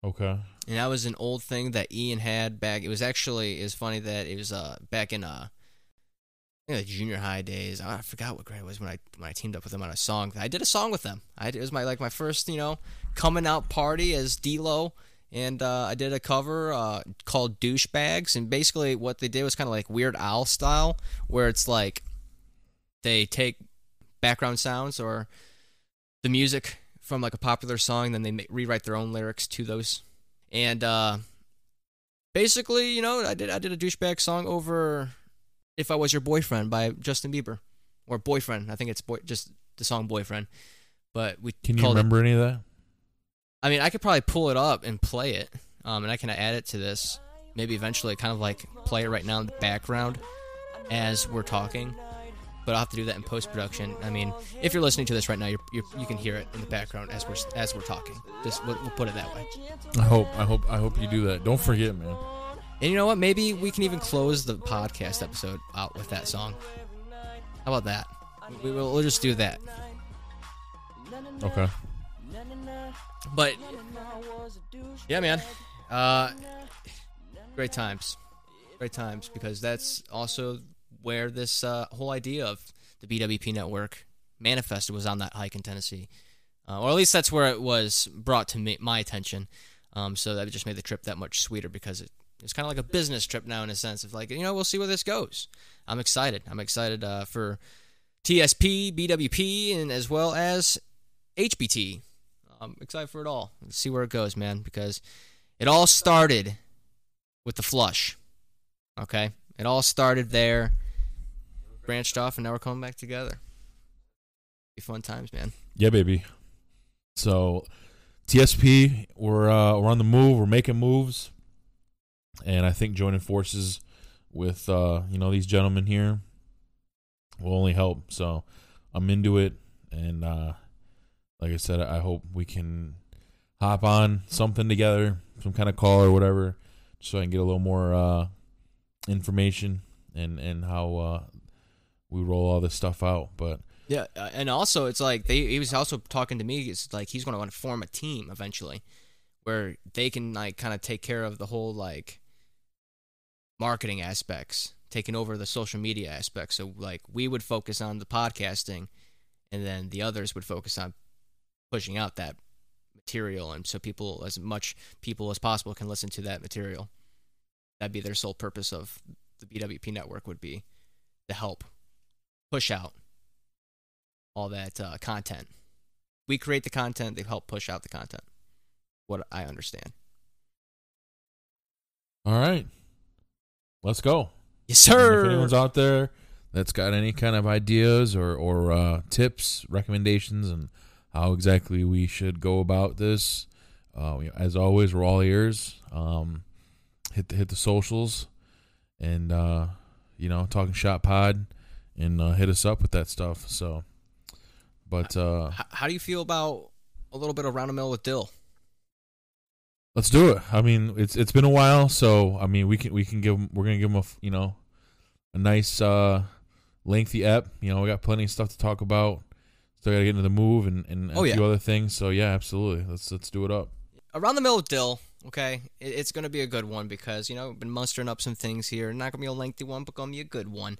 [0.03, 0.39] Okay.
[0.69, 2.83] And that was an old thing that Ian had back.
[2.83, 5.49] It was actually it's funny that it was uh back in uh
[6.75, 7.81] the junior high days.
[7.81, 9.91] I forgot what grade it was when I when I teamed up with them on
[9.91, 10.33] a song.
[10.37, 11.23] I did a song with them.
[11.39, 12.79] I, it was my like my first you know
[13.15, 14.93] coming out party as D-Lo,
[15.31, 18.35] and uh, I did a cover uh, called Douchebags.
[18.35, 20.99] And basically, what they did was kind of like Weird Al style,
[21.29, 22.03] where it's like
[23.05, 23.57] they take
[24.21, 25.29] background sounds or
[26.25, 29.63] the music from like a popular song, then they ma- rewrite their own lyrics to
[29.63, 30.03] those.
[30.51, 31.19] And uh,
[32.35, 35.11] basically, you know, I did I did a douchebag song over
[35.77, 37.59] if I Was Your Boyfriend by Justin Bieber.
[38.07, 38.71] Or Boyfriend.
[38.71, 40.47] I think it's boy, just the song Boyfriend.
[41.13, 42.61] But we Can you remember it, any of that?
[43.63, 45.51] I mean, I could probably pull it up and play it.
[45.85, 47.19] Um, and I can add it to this.
[47.55, 50.19] Maybe eventually kind of like play it right now in the background
[50.91, 51.95] as we're talking.
[52.65, 53.97] But I'll have to do that in post production.
[54.03, 56.49] I mean, if you're listening to this right now, you're, you're, you can hear it
[56.53, 58.21] in the background as we're as we're talking.
[58.43, 59.47] Just we'll, we'll put it that way.
[59.99, 61.45] I hope I hope I hope you do that.
[61.45, 62.17] Don't forget, man.
[62.81, 63.19] And you know what?
[63.19, 66.55] Maybe we can even close the podcast episode out with that song.
[67.65, 68.07] How about that?
[68.63, 69.61] We will we'll just do that.
[71.43, 71.67] Okay.
[73.35, 73.55] But
[75.09, 75.43] yeah, man.
[75.91, 76.33] Uh,
[77.55, 78.17] great times,
[78.79, 80.59] great times because that's also
[81.03, 82.61] where this uh, whole idea of
[83.01, 84.07] the BWP network
[84.39, 86.09] manifested was on that hike in Tennessee,
[86.69, 89.49] uh, or at least that's where it was brought to me, my attention.
[89.93, 92.11] Um, so that just made the trip that much sweeter because it
[92.47, 94.55] it's kind of like a business trip now in a sense of like you know
[94.55, 95.49] we'll see where this goes.
[95.89, 96.45] I'm excited.
[96.49, 97.59] I'm excited uh, for
[98.23, 100.79] TSP, BWP, and as well as
[101.37, 102.03] HBT.
[102.61, 103.51] I'm excited for it all.
[103.61, 105.03] Let's see where it goes, man, because
[105.59, 106.57] it all started
[107.45, 108.17] with the flush.
[108.97, 110.71] Okay, it all started there,
[111.85, 113.41] branched off, and now we're coming back together.
[114.77, 115.51] Be fun times, man.
[115.75, 116.23] Yeah, baby.
[117.17, 117.65] So
[118.29, 120.39] TSP, we're uh, we're on the move.
[120.39, 121.33] We're making moves.
[122.45, 123.81] And I think joining forces
[124.33, 126.21] with uh, you know these gentlemen here
[127.41, 128.13] will only help.
[128.13, 128.45] So
[128.95, 129.55] I'm into it,
[129.91, 130.53] and uh,
[131.41, 132.97] like I said, I hope we can
[133.61, 136.57] hop on something together, some kind of call or whatever,
[137.01, 138.27] so I can get a little more uh,
[139.09, 139.83] information
[140.15, 141.23] and and how uh,
[142.11, 143.31] we roll all this stuff out.
[143.37, 146.61] But Yeah, and also it's like they he was also talking to me.
[146.63, 148.83] It's like he's going to want to form a team eventually,
[149.45, 152.21] where they can like kind of take care of the whole like
[153.59, 156.57] marketing aspects, taking over the social media aspects.
[156.57, 158.89] So like we would focus on the podcasting,
[159.53, 160.95] and then the others would focus on
[161.71, 162.37] pushing out that
[162.95, 166.89] material, and so people as much people as possible can listen to that material.
[167.81, 169.03] That'd be their sole purpose of
[169.39, 170.65] the BWP network would be
[171.29, 171.65] to help
[172.51, 172.95] push out
[174.35, 175.49] all that uh, content.
[176.29, 178.25] We create the content; they help push out the content.
[179.07, 179.93] What I understand.
[182.25, 182.67] all right,
[183.83, 184.31] let's go.
[184.69, 185.21] Yes, And sir.
[185.25, 186.11] If anyone's out there
[186.53, 190.69] that's got any kind of ideas or or uh, tips, recommendations, and
[191.13, 193.47] how exactly we should go about this,
[193.97, 195.81] uh, as always, we're all ears.
[195.93, 196.45] Um,
[197.15, 198.27] hit the hit the socials,
[199.01, 199.67] and uh,
[200.17, 201.47] you know, talking shop pod,
[201.97, 203.49] and uh, hit us up with that stuff.
[203.49, 203.85] So,
[204.89, 206.71] but uh, H- how do you feel about
[207.13, 208.31] a little bit of round the mill with Dill?
[209.97, 210.43] Let's do it.
[210.53, 213.35] I mean, it's it's been a while, so I mean, we can we can give
[213.35, 214.55] 'em- we're gonna give them a you know
[215.35, 216.23] a nice uh
[216.85, 217.49] lengthy ep.
[217.61, 219.23] You know, we got plenty of stuff to talk about.
[219.81, 221.95] Still got to get into the move and and a Oh, few other things.
[221.95, 222.85] So yeah, absolutely.
[222.89, 223.71] Let's let's do it up.
[224.15, 225.01] Around the middle of Dill.
[225.27, 228.09] Okay, it, it's going to be a good one because you know we've been mustering
[228.09, 228.93] up some things here.
[228.93, 230.79] Not going to be a lengthy one, but going to be a good one.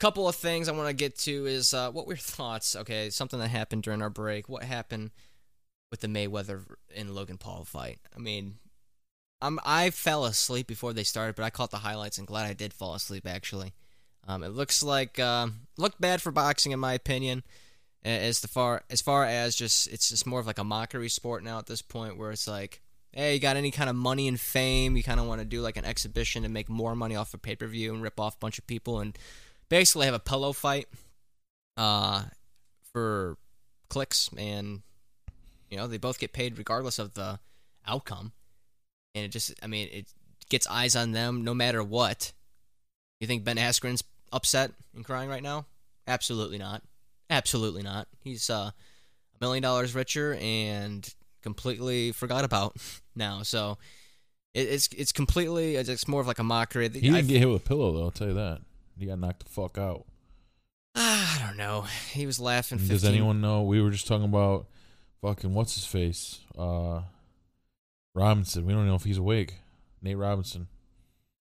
[0.00, 2.76] Couple of things I want to get to is uh, what were your thoughts?
[2.76, 4.48] Okay, something that happened during our break.
[4.50, 5.12] What happened
[5.94, 6.64] with the Mayweather
[6.96, 8.00] and Logan Paul fight?
[8.16, 8.56] I mean,
[9.40, 12.52] I'm I fell asleep before they started, but I caught the highlights and glad I
[12.52, 13.28] did fall asleep.
[13.28, 13.74] Actually,
[14.26, 17.44] um, it looks like um, looked bad for boxing in my opinion.
[18.04, 21.44] As the far as far as just it's just more of like a mockery sport
[21.44, 24.40] now at this point, where it's like, hey, you got any kind of money and
[24.40, 27.32] fame, you kind of want to do like an exhibition and make more money off
[27.34, 29.16] a pay per view and rip off a bunch of people and
[29.68, 30.88] basically have a pillow fight,
[31.76, 32.24] uh,
[32.92, 33.36] for
[33.88, 34.82] clicks and
[35.74, 37.40] you know they both get paid regardless of the
[37.84, 38.30] outcome,
[39.12, 40.06] and it just I mean it
[40.48, 42.32] gets eyes on them no matter what.
[43.18, 45.66] You think Ben Askren's upset and crying right now?
[46.06, 46.82] Absolutely not.
[47.28, 48.06] Absolutely not.
[48.20, 48.72] He's uh, a
[49.40, 52.76] million dollars richer and completely forgot about
[53.16, 53.42] now.
[53.42, 53.78] So
[54.54, 56.88] it, it's it's completely it's more of like a mockery.
[56.88, 58.04] He didn't I- get hit with a pillow though.
[58.04, 58.60] I'll tell you that.
[58.96, 60.04] He got knocked the fuck out.
[60.94, 61.86] I don't know.
[62.12, 62.78] He was laughing.
[62.78, 62.94] 15.
[62.94, 63.62] Does anyone know?
[63.62, 64.66] We were just talking about
[65.24, 67.00] fucking what's his face, uh,
[68.14, 68.66] Robinson.
[68.66, 69.54] We don't know if he's awake.
[70.02, 70.68] Nate Robinson.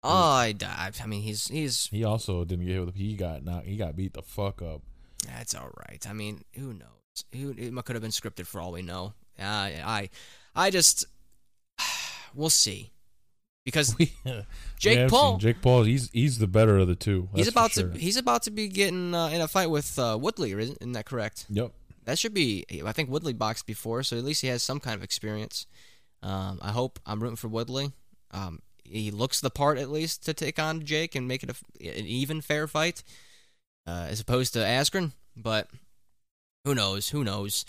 [0.03, 2.95] Oh, I, I I mean, he's he's He also didn't get hit with.
[2.95, 3.67] He got knocked.
[3.67, 4.83] He got beat the fuck up.
[5.27, 6.05] that's all right.
[6.09, 7.25] I mean, who knows?
[7.33, 9.15] Who it could have been scripted for all we know.
[9.41, 10.11] I I
[10.55, 11.07] I just
[12.35, 12.93] we'll see
[13.65, 14.13] because We-
[14.79, 15.85] Jake have Paul- seen Jake Paul.
[15.85, 17.31] He's he's the better of the two.
[17.35, 17.89] he's that's for about sure.
[17.89, 20.53] to he's about to be getting uh, in a fight with uh, Woodley.
[20.53, 21.47] Isn't, isn't that correct?
[21.49, 21.73] Yep.
[22.05, 22.65] That should be.
[22.85, 25.67] I think Woodley boxed before, so at least he has some kind of experience.
[26.23, 27.93] Um, I hope I'm rooting for Woodley.
[28.31, 31.87] Um, he looks the part at least to take on Jake and make it a,
[31.99, 33.03] an even fair fight,
[33.87, 35.13] uh, as opposed to Askren.
[35.37, 35.69] But
[36.65, 37.09] who knows?
[37.11, 37.65] Who knows?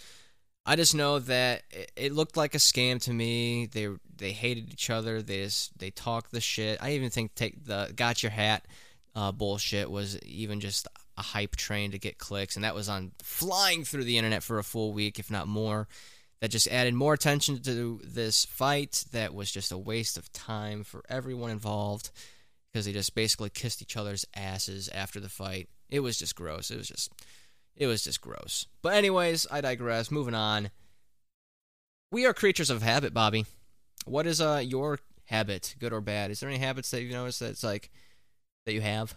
[0.65, 3.67] I just know that it, it looked like a scam to me.
[3.67, 5.21] They they hated each other.
[5.21, 6.81] They just, they talked the shit.
[6.81, 8.65] I even think take the got your hat
[9.15, 13.11] uh, bullshit was even just a hype train to get clicks, and that was on
[13.21, 15.87] flying through the internet for a full week, if not more.
[16.41, 19.05] That just added more attention to this fight.
[19.13, 22.11] That was just a waste of time for everyone involved
[22.71, 25.69] because they just basically kissed each other's asses after the fight.
[25.89, 26.71] It was just gross.
[26.71, 27.11] It was just,
[27.77, 28.67] it was just gross.
[28.81, 30.11] But anyways, I digress.
[30.11, 30.71] Moving on.
[32.11, 33.45] We are creatures of habit, Bobby.
[34.05, 36.31] What is uh your habit, good or bad?
[36.31, 37.89] Is there any habits that you notice that's like
[38.65, 39.15] that you have?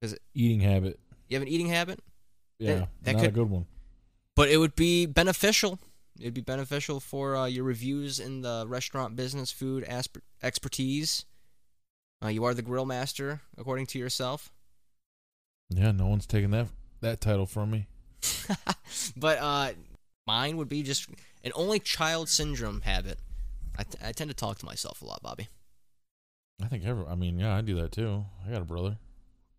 [0.00, 1.00] Cause Eating habit.
[1.28, 2.00] You have an eating habit,
[2.58, 3.66] Yeah, That- that not could- a good one.
[4.34, 5.78] but it would be beneficial.
[6.18, 11.24] It'd be beneficial for uh, your reviews in the restaurant business, food asp- expertise.
[12.22, 14.50] Uh, you are the grill master, according to yourself.
[15.70, 16.66] Yeah, no one's taking that
[17.00, 17.86] that title from me.
[19.16, 19.72] but uh,
[20.26, 21.08] mine would be just
[21.44, 23.18] an only child syndrome habit.
[23.78, 25.46] I, t- I tend to talk to myself a lot, Bobby.
[26.60, 27.06] I think every.
[27.06, 28.24] I mean, yeah, I do that too.
[28.44, 28.96] I got a brother.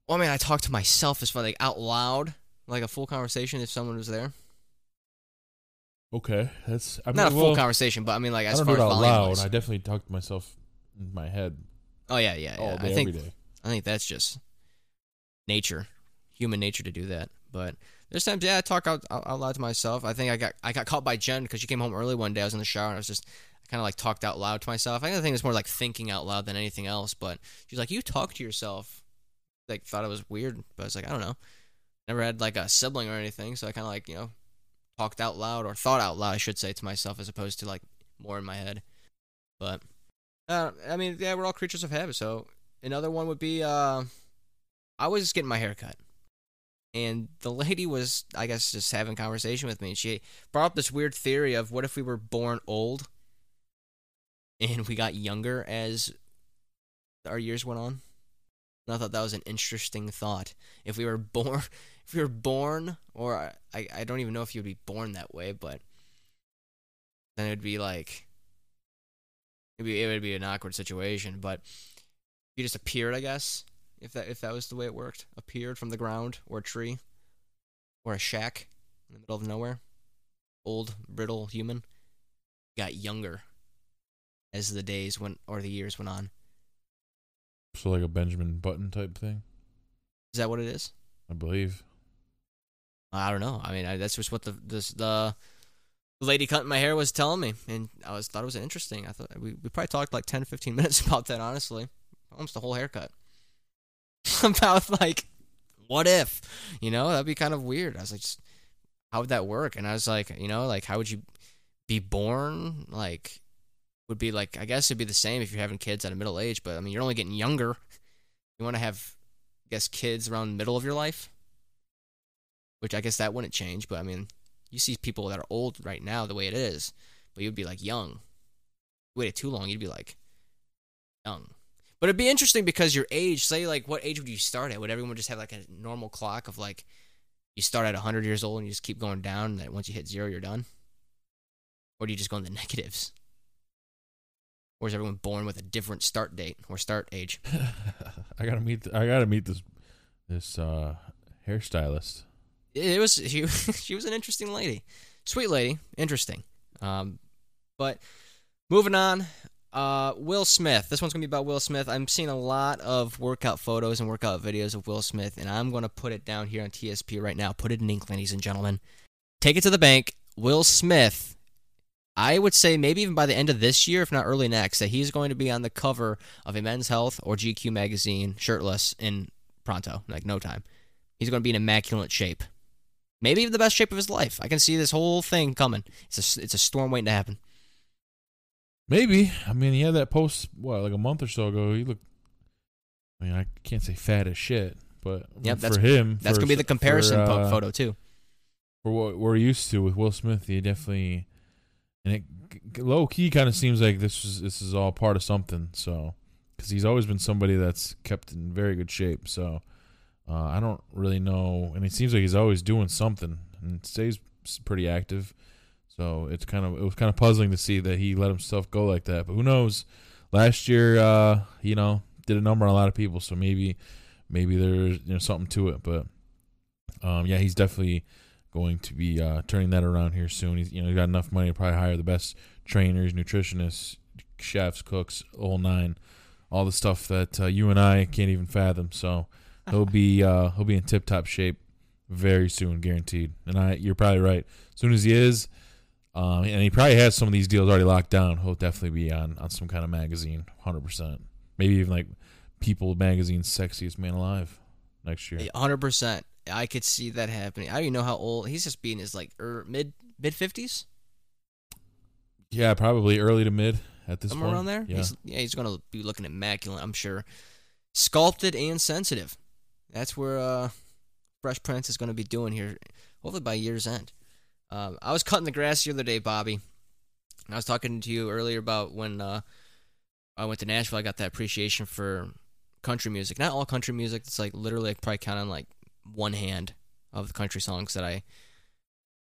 [0.10, 2.34] Well, I mean, I talk to myself as far like out loud,
[2.66, 4.34] like a full conversation if someone was there.
[6.12, 7.00] Okay, that's.
[7.06, 8.82] I mean, Not a full conversation, but I mean, like I as don't far as
[8.82, 9.28] out volume loud.
[9.30, 9.46] wise.
[9.46, 10.52] I definitely talk to myself
[11.00, 11.58] in my head.
[12.10, 12.78] Oh yeah, yeah, yeah.
[12.78, 13.34] day, I think every day.
[13.64, 14.40] I think that's just
[15.48, 15.86] nature,
[16.34, 17.30] human nature to do that.
[17.52, 17.76] But
[18.10, 20.04] there's times, yeah, I talk out, out, out loud to myself.
[20.04, 22.34] I think I got I got caught by Jen because she came home early one
[22.34, 22.42] day.
[22.42, 23.28] I was in the shower and I was just
[23.70, 25.04] kind of like talked out loud to myself.
[25.04, 27.14] I think it's more like thinking out loud than anything else.
[27.14, 29.04] But she's like, you talk to yourself.
[29.70, 31.38] Like thought it was weird, but I was like, I don't know.
[32.08, 34.32] Never had like a sibling or anything, so I kind of like you know
[34.98, 37.66] talked out loud or thought out loud, I should say, to myself as opposed to
[37.68, 37.82] like
[38.22, 38.82] more in my head.
[39.60, 39.82] But
[40.50, 42.16] uh, I mean, yeah, we're all creatures of habit.
[42.16, 42.48] So
[42.84, 44.04] another one would be uh,
[44.98, 45.96] I was getting my hair cut.
[46.94, 49.90] And the lady was, I guess, just having conversation with me.
[49.90, 53.08] And she brought up this weird theory of what if we were born old
[54.60, 56.12] and we got younger as
[57.28, 58.02] our years went on.
[58.88, 60.54] And I thought that was an interesting thought.
[60.86, 61.62] If we were born,
[62.06, 65.34] if we were born, or I, I don't even know if you'd be born that
[65.34, 65.82] way, but
[67.38, 68.28] then it would be like,
[69.78, 71.38] it'd be, it would be an awkward situation.
[71.40, 71.62] But
[72.58, 73.64] you just appeared, I guess,
[74.02, 76.64] if that if that was the way it worked, appeared from the ground or a
[76.64, 76.98] tree
[78.04, 78.68] or a shack
[79.08, 79.80] in the middle of nowhere,
[80.66, 81.84] old brittle human,
[82.78, 83.44] got younger
[84.54, 86.30] as the days went or the years went on.
[87.76, 89.44] So like a Benjamin Button type thing,
[90.34, 90.92] Is that what it is?
[91.30, 91.84] I believe.
[93.12, 93.62] I don't know.
[93.64, 95.36] I mean, I, that's just what the this, the
[96.22, 99.08] lady cutting my hair was telling me, and I was thought it was interesting.
[99.08, 101.40] I thought we, we probably talked like 10, 15 minutes about that.
[101.40, 101.88] Honestly,
[102.32, 103.12] almost the whole haircut
[104.44, 105.26] about like
[105.88, 106.42] what if,
[106.82, 107.98] you know, that'd be kind of weird.
[107.98, 108.40] I was like, just,
[109.12, 109.76] how would that work?
[109.76, 111.24] And I was like, you know, like how would you
[111.88, 112.86] be born?
[112.90, 113.42] Like
[114.10, 116.16] would be like I guess it'd be the same if you're having kids at a
[116.16, 117.78] middle age, but I mean you're only getting younger.
[118.58, 119.16] You want to have,
[119.66, 121.30] I guess, kids around the middle of your life
[122.80, 123.88] which I guess that wouldn't change.
[123.88, 124.28] But I mean,
[124.70, 126.94] you see people that are old right now the way it is,
[127.34, 128.10] but you'd be like young.
[129.16, 130.18] You waited too long, you'd be like
[131.26, 131.50] young.
[132.00, 134.80] But it'd be interesting because your age, say like what age would you start at?
[134.80, 136.86] Would everyone just have like a normal clock of like
[137.56, 139.88] you start at 100 years old and you just keep going down and then once
[139.88, 140.66] you hit zero, you're done?
[142.00, 143.12] Or do you just go in the negatives?
[144.80, 147.42] Or is everyone born with a different start date or start age?
[148.40, 148.88] I gotta meet.
[148.94, 149.62] I gotta meet this
[150.28, 150.96] this uh,
[151.48, 152.24] hairstylist.
[152.74, 154.84] it was she, she was an interesting lady.
[155.26, 155.80] Sweet lady.
[155.98, 156.44] Interesting.
[156.82, 157.20] Um,
[157.78, 158.00] but
[158.70, 159.26] moving on
[159.74, 160.90] uh, will smith.
[160.90, 161.90] This one's gonna be about will smith.
[161.90, 165.72] I'm seeing a lot of workout photos and workout videos of will smith and i'm
[165.72, 167.52] gonna put it down here on tsp right now.
[167.52, 168.80] Put it in ink ladies and gentlemen.
[169.42, 170.14] Take it to the bank.
[170.38, 171.36] Will smith
[172.20, 174.80] i would say maybe even by the end of this year if not early next
[174.80, 178.36] that he's going to be on the cover of a men's health or gq magazine
[178.38, 179.28] shirtless in
[179.64, 180.64] pronto like no time
[181.20, 182.44] he's going to be in immaculate shape
[183.22, 184.40] maybe even the best shape of his life.
[184.42, 185.84] I can see this whole thing coming.
[186.06, 187.38] It's a it's a storm waiting to happen.
[188.88, 189.32] Maybe.
[189.46, 191.74] I mean, he had that post what like a month or so ago.
[191.74, 192.04] He looked.
[193.22, 196.48] I mean, I can't say fat as shit, but Yep, for him, That's for- gonna
[196.50, 197.96] be the comparison for, uh, photo too.
[198.84, 200.48] for what we're used to with Will Smith.
[200.48, 201.28] He definitely,
[202.10, 202.24] and it
[202.78, 205.70] low key kind of seems like this is this is all part of something.
[205.74, 206.16] So,
[206.56, 209.28] because he's always been somebody that's kept in very good shape.
[209.28, 209.62] So,
[210.28, 214.20] uh, I don't really know, and it seems like he's always doing something and stays
[214.66, 215.34] pretty active.
[215.88, 218.70] So it's kind of it was kind of puzzling to see that he let himself
[218.72, 219.28] go like that.
[219.28, 219.86] But who knows?
[220.32, 223.20] Last year, uh, you know, did a number on a lot of people.
[223.20, 223.78] So maybe
[224.30, 225.84] maybe there's you know something to it.
[225.84, 226.06] But
[227.04, 228.06] um, yeah, he's definitely
[228.52, 230.58] going to be uh, turning that around here soon.
[230.58, 232.36] He's you know he's got enough money to probably hire the best
[232.66, 233.98] trainers, nutritionists,
[234.40, 235.98] chefs, cooks, whole nine,
[236.52, 238.92] all the stuff that uh, you and I can't even fathom.
[238.92, 239.28] So
[239.70, 241.58] he'll be uh, he'll be in tip top shape
[242.10, 243.34] very soon, guaranteed.
[243.46, 244.46] And I you're probably right.
[244.74, 245.48] As soon as he is,
[246.16, 248.38] um, and he probably has some of these deals already locked down.
[248.38, 251.22] He'll definitely be on on some kind of magazine, hundred percent.
[251.58, 252.08] Maybe even like
[252.60, 254.60] People Magazine's sexiest man alive
[255.06, 255.48] next year.
[255.56, 256.26] hundred percent.
[256.52, 257.70] I could see that happening.
[257.70, 260.86] I don't even know how old he's just being his like er, mid mid fifties
[262.52, 264.56] Yeah, probably early to mid at this somewhere point.
[264.56, 264.86] around there.
[264.88, 264.98] Yeah.
[264.98, 266.84] He's, yeah, he's gonna be looking immaculate.
[266.84, 267.26] I'm sure,
[267.94, 269.38] sculpted and sensitive.
[269.92, 270.70] That's where uh,
[271.42, 272.78] Fresh Prince is gonna be doing here.
[273.22, 274.12] Hopefully by year's end.
[274.72, 278.10] Um, I was cutting the grass the other day, Bobby, and I was talking to
[278.12, 279.42] you earlier about when uh,
[280.38, 281.00] I went to Nashville.
[281.00, 282.30] I got that appreciation for
[282.82, 283.40] country music.
[283.40, 284.24] Not all country music.
[284.26, 285.68] It's like literally, I probably count on like
[286.04, 286.74] one hand
[287.12, 288.24] of the country songs that I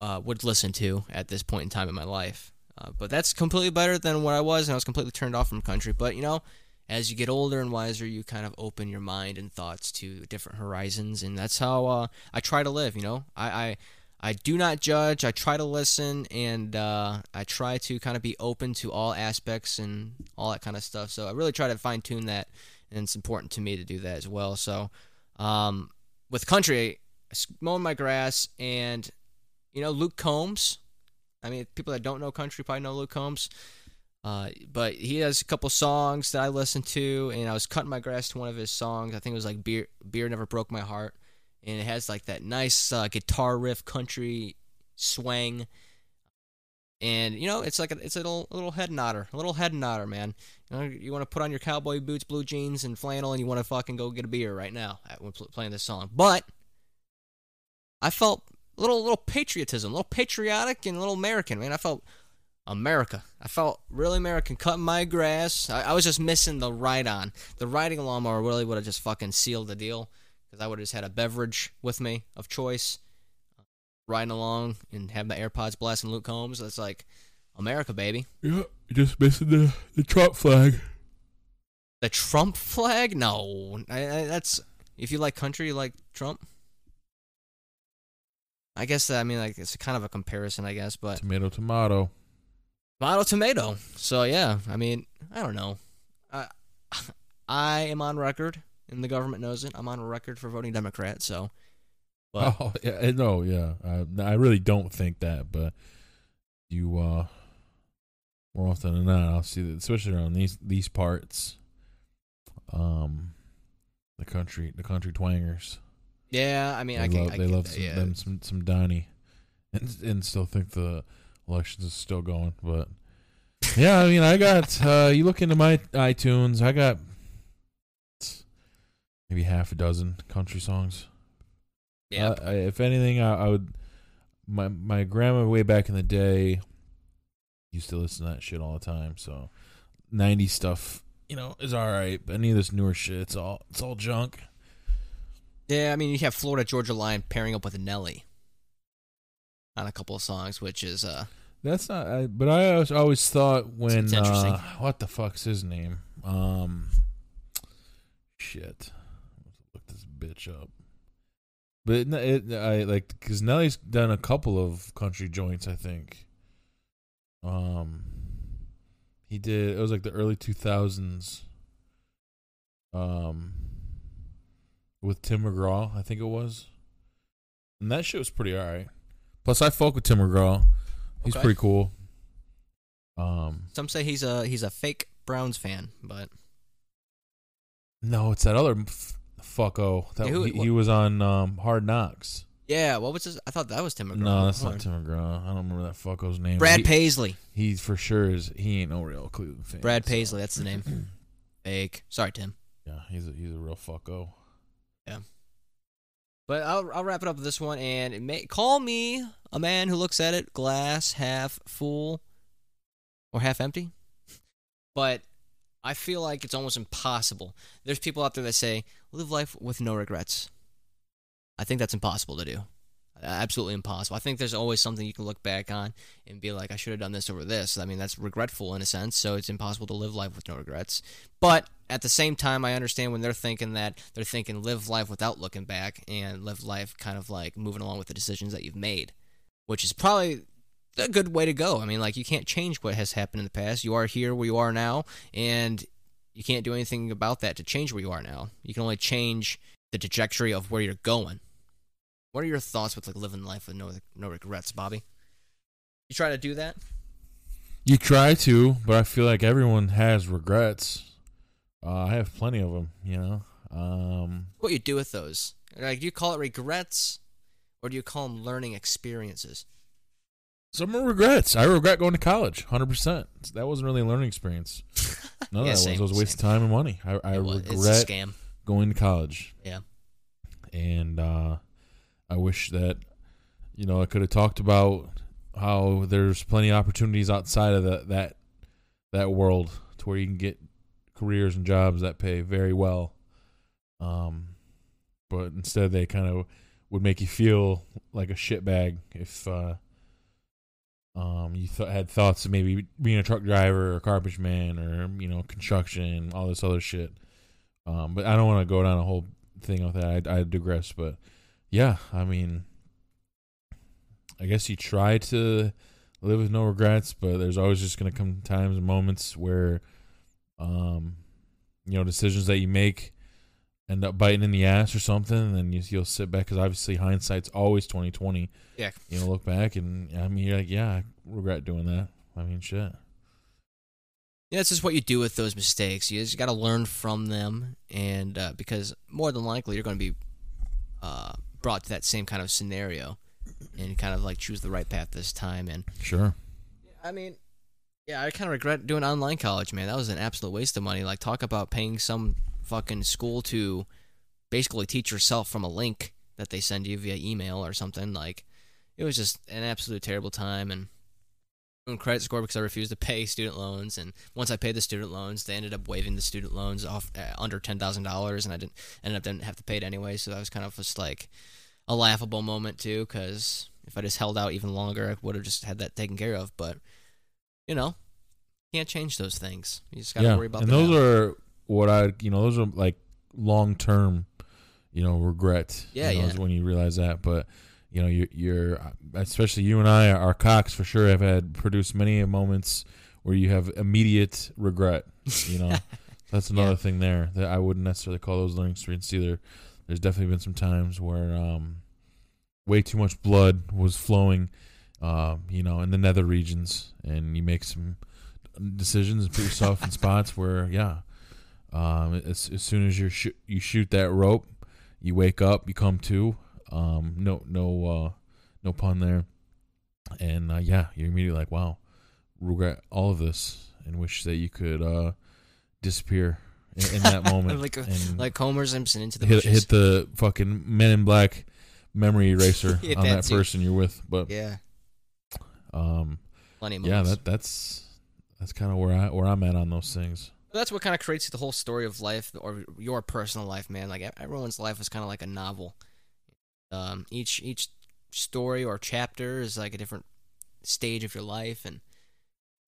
[0.01, 2.51] uh, would listen to at this point in time in my life.
[2.77, 5.49] Uh, but that's completely better than what I was, and I was completely turned off
[5.49, 5.91] from country.
[5.91, 6.41] But you know,
[6.87, 10.25] as you get older and wiser, you kind of open your mind and thoughts to
[10.27, 12.95] different horizons, and that's how uh, I try to live.
[12.95, 13.77] You know, I, I
[14.21, 15.23] I do not judge.
[15.23, 19.13] I try to listen, and uh, I try to kind of be open to all
[19.13, 21.09] aspects and all that kind of stuff.
[21.09, 22.47] So I really try to fine tune that,
[22.91, 24.55] and it's important to me to do that as well.
[24.55, 24.89] So
[25.37, 25.89] um,
[26.29, 26.99] with country,
[27.61, 29.09] mowing my grass, and
[29.73, 30.79] you know Luke Combs.
[31.43, 33.49] I mean, people that don't know country probably know Luke Combs.
[34.21, 37.89] Uh, but he has a couple songs that I listen to, and I was cutting
[37.89, 39.15] my grass to one of his songs.
[39.15, 41.15] I think it was like "Beer, Beer Never Broke My Heart,"
[41.63, 44.57] and it has like that nice uh, guitar riff, country
[44.95, 45.67] swing,
[47.01, 49.53] and you know it's like a, it's a little, a little head nodder, a little
[49.53, 50.35] head nodder, man.
[50.69, 53.39] You know, you want to put on your cowboy boots, blue jeans, and flannel, and
[53.39, 56.09] you want to fucking go get a beer right now when playing this song.
[56.13, 56.43] But
[58.01, 58.43] I felt
[58.77, 61.73] a little, little patriotism, a little patriotic, and a little American, man.
[61.73, 62.03] I felt
[62.67, 63.23] America.
[63.41, 65.69] I felt really American cutting my grass.
[65.69, 67.33] I, I was just missing the ride on.
[67.57, 70.09] The riding lawnmower really would have just fucking sealed the deal
[70.49, 72.99] because I would have just had a beverage with me of choice,
[74.09, 76.59] riding along and having the AirPods blasting Luke Combs.
[76.59, 77.05] That's like
[77.57, 78.25] America, baby.
[78.41, 80.79] Yeah, you're just missing the, the Trump flag.
[82.01, 83.15] The Trump flag?
[83.15, 83.79] No.
[83.89, 84.59] I, I, that's.
[84.97, 86.45] If you like country, you like Trump?
[88.75, 91.19] I guess, I mean, like, it's kind of a comparison, I guess, but.
[91.19, 92.09] Tomato, tomato.
[92.99, 93.77] Tomato, tomato.
[93.95, 95.77] So yeah, I mean, I don't know.
[96.31, 96.47] I
[97.47, 99.71] I am on record, and the government knows it.
[99.75, 101.21] I'm on record for voting Democrat.
[101.21, 101.49] So,
[102.33, 103.73] but, oh yeah, no, yeah.
[103.83, 105.73] I, I really don't think that, but
[106.69, 107.25] you uh
[108.55, 111.57] more often than not, I'll see that, especially around these these parts.
[112.73, 113.33] Um,
[114.17, 115.79] the country, the country twangers.
[116.29, 117.23] Yeah, I mean, they I can.
[117.23, 117.95] Love, I they can, love some, yeah.
[117.95, 119.07] them some some Donnie,
[119.73, 121.03] and and still think the
[121.47, 122.53] elections is still going.
[122.61, 122.89] But
[123.75, 126.97] yeah, I mean, I got uh, you look into my iTunes, I got
[129.29, 131.07] maybe half a dozen country songs.
[132.09, 132.29] Yeah.
[132.29, 133.69] Uh, if anything, I, I, would.
[134.47, 136.61] My my grandma way back in the day
[137.71, 139.15] used to listen to that shit all the time.
[139.17, 139.49] So,
[140.11, 142.19] ninety stuff, you know, is all right.
[142.25, 144.39] But any of this newer shit, it's all it's all junk.
[145.67, 148.25] Yeah, I mean, you have Florida Georgia Line pairing up with Nelly
[149.77, 151.25] on a couple of songs, which is uh
[151.63, 152.07] that's not.
[152.07, 155.99] I, but I always, always thought when uh, what the fuck's his name?
[156.23, 156.89] Um,
[158.37, 158.91] shit.
[159.45, 160.69] Let's look this bitch up.
[161.85, 165.67] But it, it I like because Nelly's done a couple of country joints.
[165.67, 166.25] I think.
[167.43, 168.03] Um,
[169.27, 169.77] he did.
[169.77, 171.43] It was like the early two thousands.
[172.93, 173.53] Um,
[175.01, 176.65] with Tim McGraw, I think it was,
[177.79, 178.87] and that shit was pretty alright.
[179.45, 180.63] Plus, I folk with Tim McGraw.
[181.23, 181.43] He's Okay.
[181.43, 181.91] pretty cool.
[183.17, 186.29] Um, some say he's a he's a fake Browns fan, but
[188.01, 189.18] no, it's that other f-
[189.55, 192.45] fucko that he, he was on um, Hard Knocks.
[192.67, 193.39] yeah, what was his?
[193.47, 194.17] I thought that was Tim McGraw.
[194.17, 195.03] No, that's Hold not on.
[195.03, 195.43] Tim McGraw.
[195.43, 196.57] I don't remember that fucko's name.
[196.59, 197.35] Brad he, Paisley.
[197.53, 198.51] He for sure is.
[198.55, 199.81] He ain't no real Cleveland fan.
[199.81, 200.83] Brad so- Paisley, that's the name.
[201.63, 202.03] Fake.
[202.09, 202.55] Sorry, Tim.
[202.85, 204.29] Yeah, he's a, he's a real fucko.
[205.07, 205.19] Yeah.
[206.47, 209.59] But I'll I'll wrap it up with this one and it may, call me a
[209.59, 212.21] man who looks at it glass half full
[213.31, 213.89] or half empty.
[214.95, 215.21] But
[215.83, 217.55] I feel like it's almost impossible.
[217.85, 220.49] There's people out there that say live life with no regrets.
[221.57, 222.63] I think that's impossible to do.
[223.21, 224.15] Absolutely impossible.
[224.15, 225.93] I think there's always something you can look back on
[226.25, 227.77] and be like, I should have done this over this.
[227.77, 230.55] I mean, that's regretful in a sense, so it's impossible to live life with no
[230.55, 231.01] regrets.
[231.41, 235.09] But at the same time, I understand when they're thinking that, they're thinking live life
[235.09, 238.63] without looking back and live life kind of like moving along with the decisions that
[238.63, 239.11] you've made,
[239.65, 240.43] which is probably
[240.97, 241.79] a good way to go.
[241.81, 243.83] I mean, like, you can't change what has happened in the past.
[243.83, 245.83] You are here where you are now, and
[246.33, 248.49] you can't do anything about that to change where you are now.
[248.63, 249.59] You can only change
[249.91, 251.39] the trajectory of where you're going.
[252.31, 255.03] What are your thoughts with like living life with no no regrets, Bobby?
[256.09, 256.75] You try to do that?
[257.85, 261.11] You try to, but I feel like everyone has regrets.
[261.83, 262.91] Uh, I have plenty of them.
[263.03, 263.41] You know.
[263.71, 265.55] Um, What you do with those?
[265.75, 267.19] Like, do you call it regrets,
[267.81, 269.65] or do you call them learning experiences?
[270.71, 271.55] Some regrets.
[271.55, 272.63] I regret going to college.
[272.65, 273.27] Hundred percent.
[273.53, 274.83] That wasn't really a learning experience.
[275.51, 275.99] None Yeah, of that same, was.
[275.99, 276.99] It was a waste of time and money.
[277.05, 278.33] I, I It was- it's a regret scam.
[278.65, 279.55] going to college.
[279.63, 279.79] Yeah.
[280.73, 281.57] and uh,
[282.29, 282.97] I wish that
[283.75, 285.09] you know I could have talked about
[285.59, 288.35] how there's plenty of opportunities outside of that that
[289.11, 290.59] that world to where you can get
[291.15, 293.13] careers and jobs that pay very well.
[293.99, 294.49] Um,
[295.29, 296.45] but instead they kind of
[296.91, 299.73] would make you feel like a shitbag if uh,
[301.19, 305.09] um you th- had thoughts of maybe being a truck driver or garbage man or
[305.21, 307.11] you know construction all this other shit.
[307.85, 309.25] Um, but I don't want to go down a whole
[309.61, 310.27] thing with that.
[310.27, 311.15] I, I digress, but
[311.71, 312.63] yeah, I mean,
[314.39, 315.71] I guess you try to
[316.21, 319.81] live with no regrets, but there's always just going to come times and moments where,
[320.59, 321.15] um,
[321.85, 323.11] you know, decisions that you make
[323.89, 326.57] end up biting in the ass or something, and then you, you'll sit back because
[326.57, 328.49] obviously hindsight's always twenty twenty.
[328.77, 328.91] Yeah.
[329.09, 332.09] You know, look back and I mean, you're like, yeah, I regret doing that.
[332.37, 332.93] I mean, shit.
[334.51, 336.09] Yeah, it's just what you do with those mistakes.
[336.09, 339.99] You just got to learn from them, and uh, because more than likely you're going
[339.99, 340.15] to be
[341.03, 343.19] uh, brought to that same kind of scenario,
[343.77, 345.67] and kind of like choose the right path this time.
[345.67, 346.33] And Sure.
[347.03, 347.35] I mean,
[348.07, 349.85] yeah, I kind of regret doing online college, man.
[349.85, 351.03] That was an absolute waste of money.
[351.03, 352.35] Like, talk about paying some
[352.69, 353.85] fucking school to
[354.49, 358.13] basically teach yourself from a link that they send you via email or something.
[358.13, 358.45] Like,
[358.97, 360.71] it was just an absolute terrible time.
[360.71, 360.87] And
[361.97, 363.97] credit score because I refused to pay student loans.
[363.97, 367.11] And once I paid the student loans, they ended up waiving the student loans off
[367.17, 369.83] uh, under ten thousand dollars, and I didn't ended up didn't have to pay it
[369.83, 370.17] anyway.
[370.17, 371.29] So that was kind of just like
[371.87, 375.43] a laughable moment too, because if I just held out even longer, I would have
[375.43, 376.55] just had that taken care of.
[376.57, 376.77] But
[377.67, 377.95] you know,
[378.73, 379.81] can't change those things.
[379.91, 380.61] You just got to yeah, worry about.
[380.61, 380.97] and the those now.
[380.97, 381.37] are
[381.69, 382.95] what I, you know, those are like
[383.35, 384.25] long term,
[384.91, 385.85] you know, regret.
[385.93, 386.33] Yeah, you know, yeah.
[386.39, 387.45] When you realize that, but
[387.91, 388.79] you know, you, you're,
[389.13, 392.85] especially you and I, our cocks for sure have had produced many moments
[393.23, 395.05] where you have immediate regret.
[395.47, 395.75] You know,
[396.31, 396.75] that's another Yeah.
[396.77, 399.39] thing there that I wouldn't necessarily call those learning experiences either.
[399.87, 401.77] There's definitely been some times where um,
[402.65, 404.49] way too much blood was flowing,
[405.01, 407.97] uh, you know, in the nether regions, and you make some
[408.75, 410.97] decisions and put yourself in spots where, yeah,
[411.71, 414.47] um, as, as soon as you sh- you shoot that rope,
[415.01, 416.35] you wake up, you come to,
[416.71, 418.11] um, no no uh,
[418.63, 419.25] no pun there,
[420.19, 421.77] and uh, yeah, you're immediately like, wow,
[422.39, 425.11] regret all of this, and wish that you could uh,
[425.81, 426.39] disappear
[426.75, 430.63] in, in that moment, like and like Homer Simpson into the hit, hit the fucking
[430.65, 431.45] Men in Black
[431.93, 434.01] memory eraser on that person you're with.
[434.09, 434.57] But yeah,
[435.73, 436.19] um,
[436.59, 437.11] plenty of yeah, moments.
[437.11, 437.85] that that's
[438.39, 440.31] that's kind of where I where I'm at on those things.
[440.51, 443.89] That's what kind of creates the whole story of life or your personal life, man.
[443.89, 445.75] Like everyone's life is kind of like a novel.
[446.71, 447.67] Um, each each
[448.11, 450.05] story or chapter is like a different
[450.63, 451.81] stage of your life, and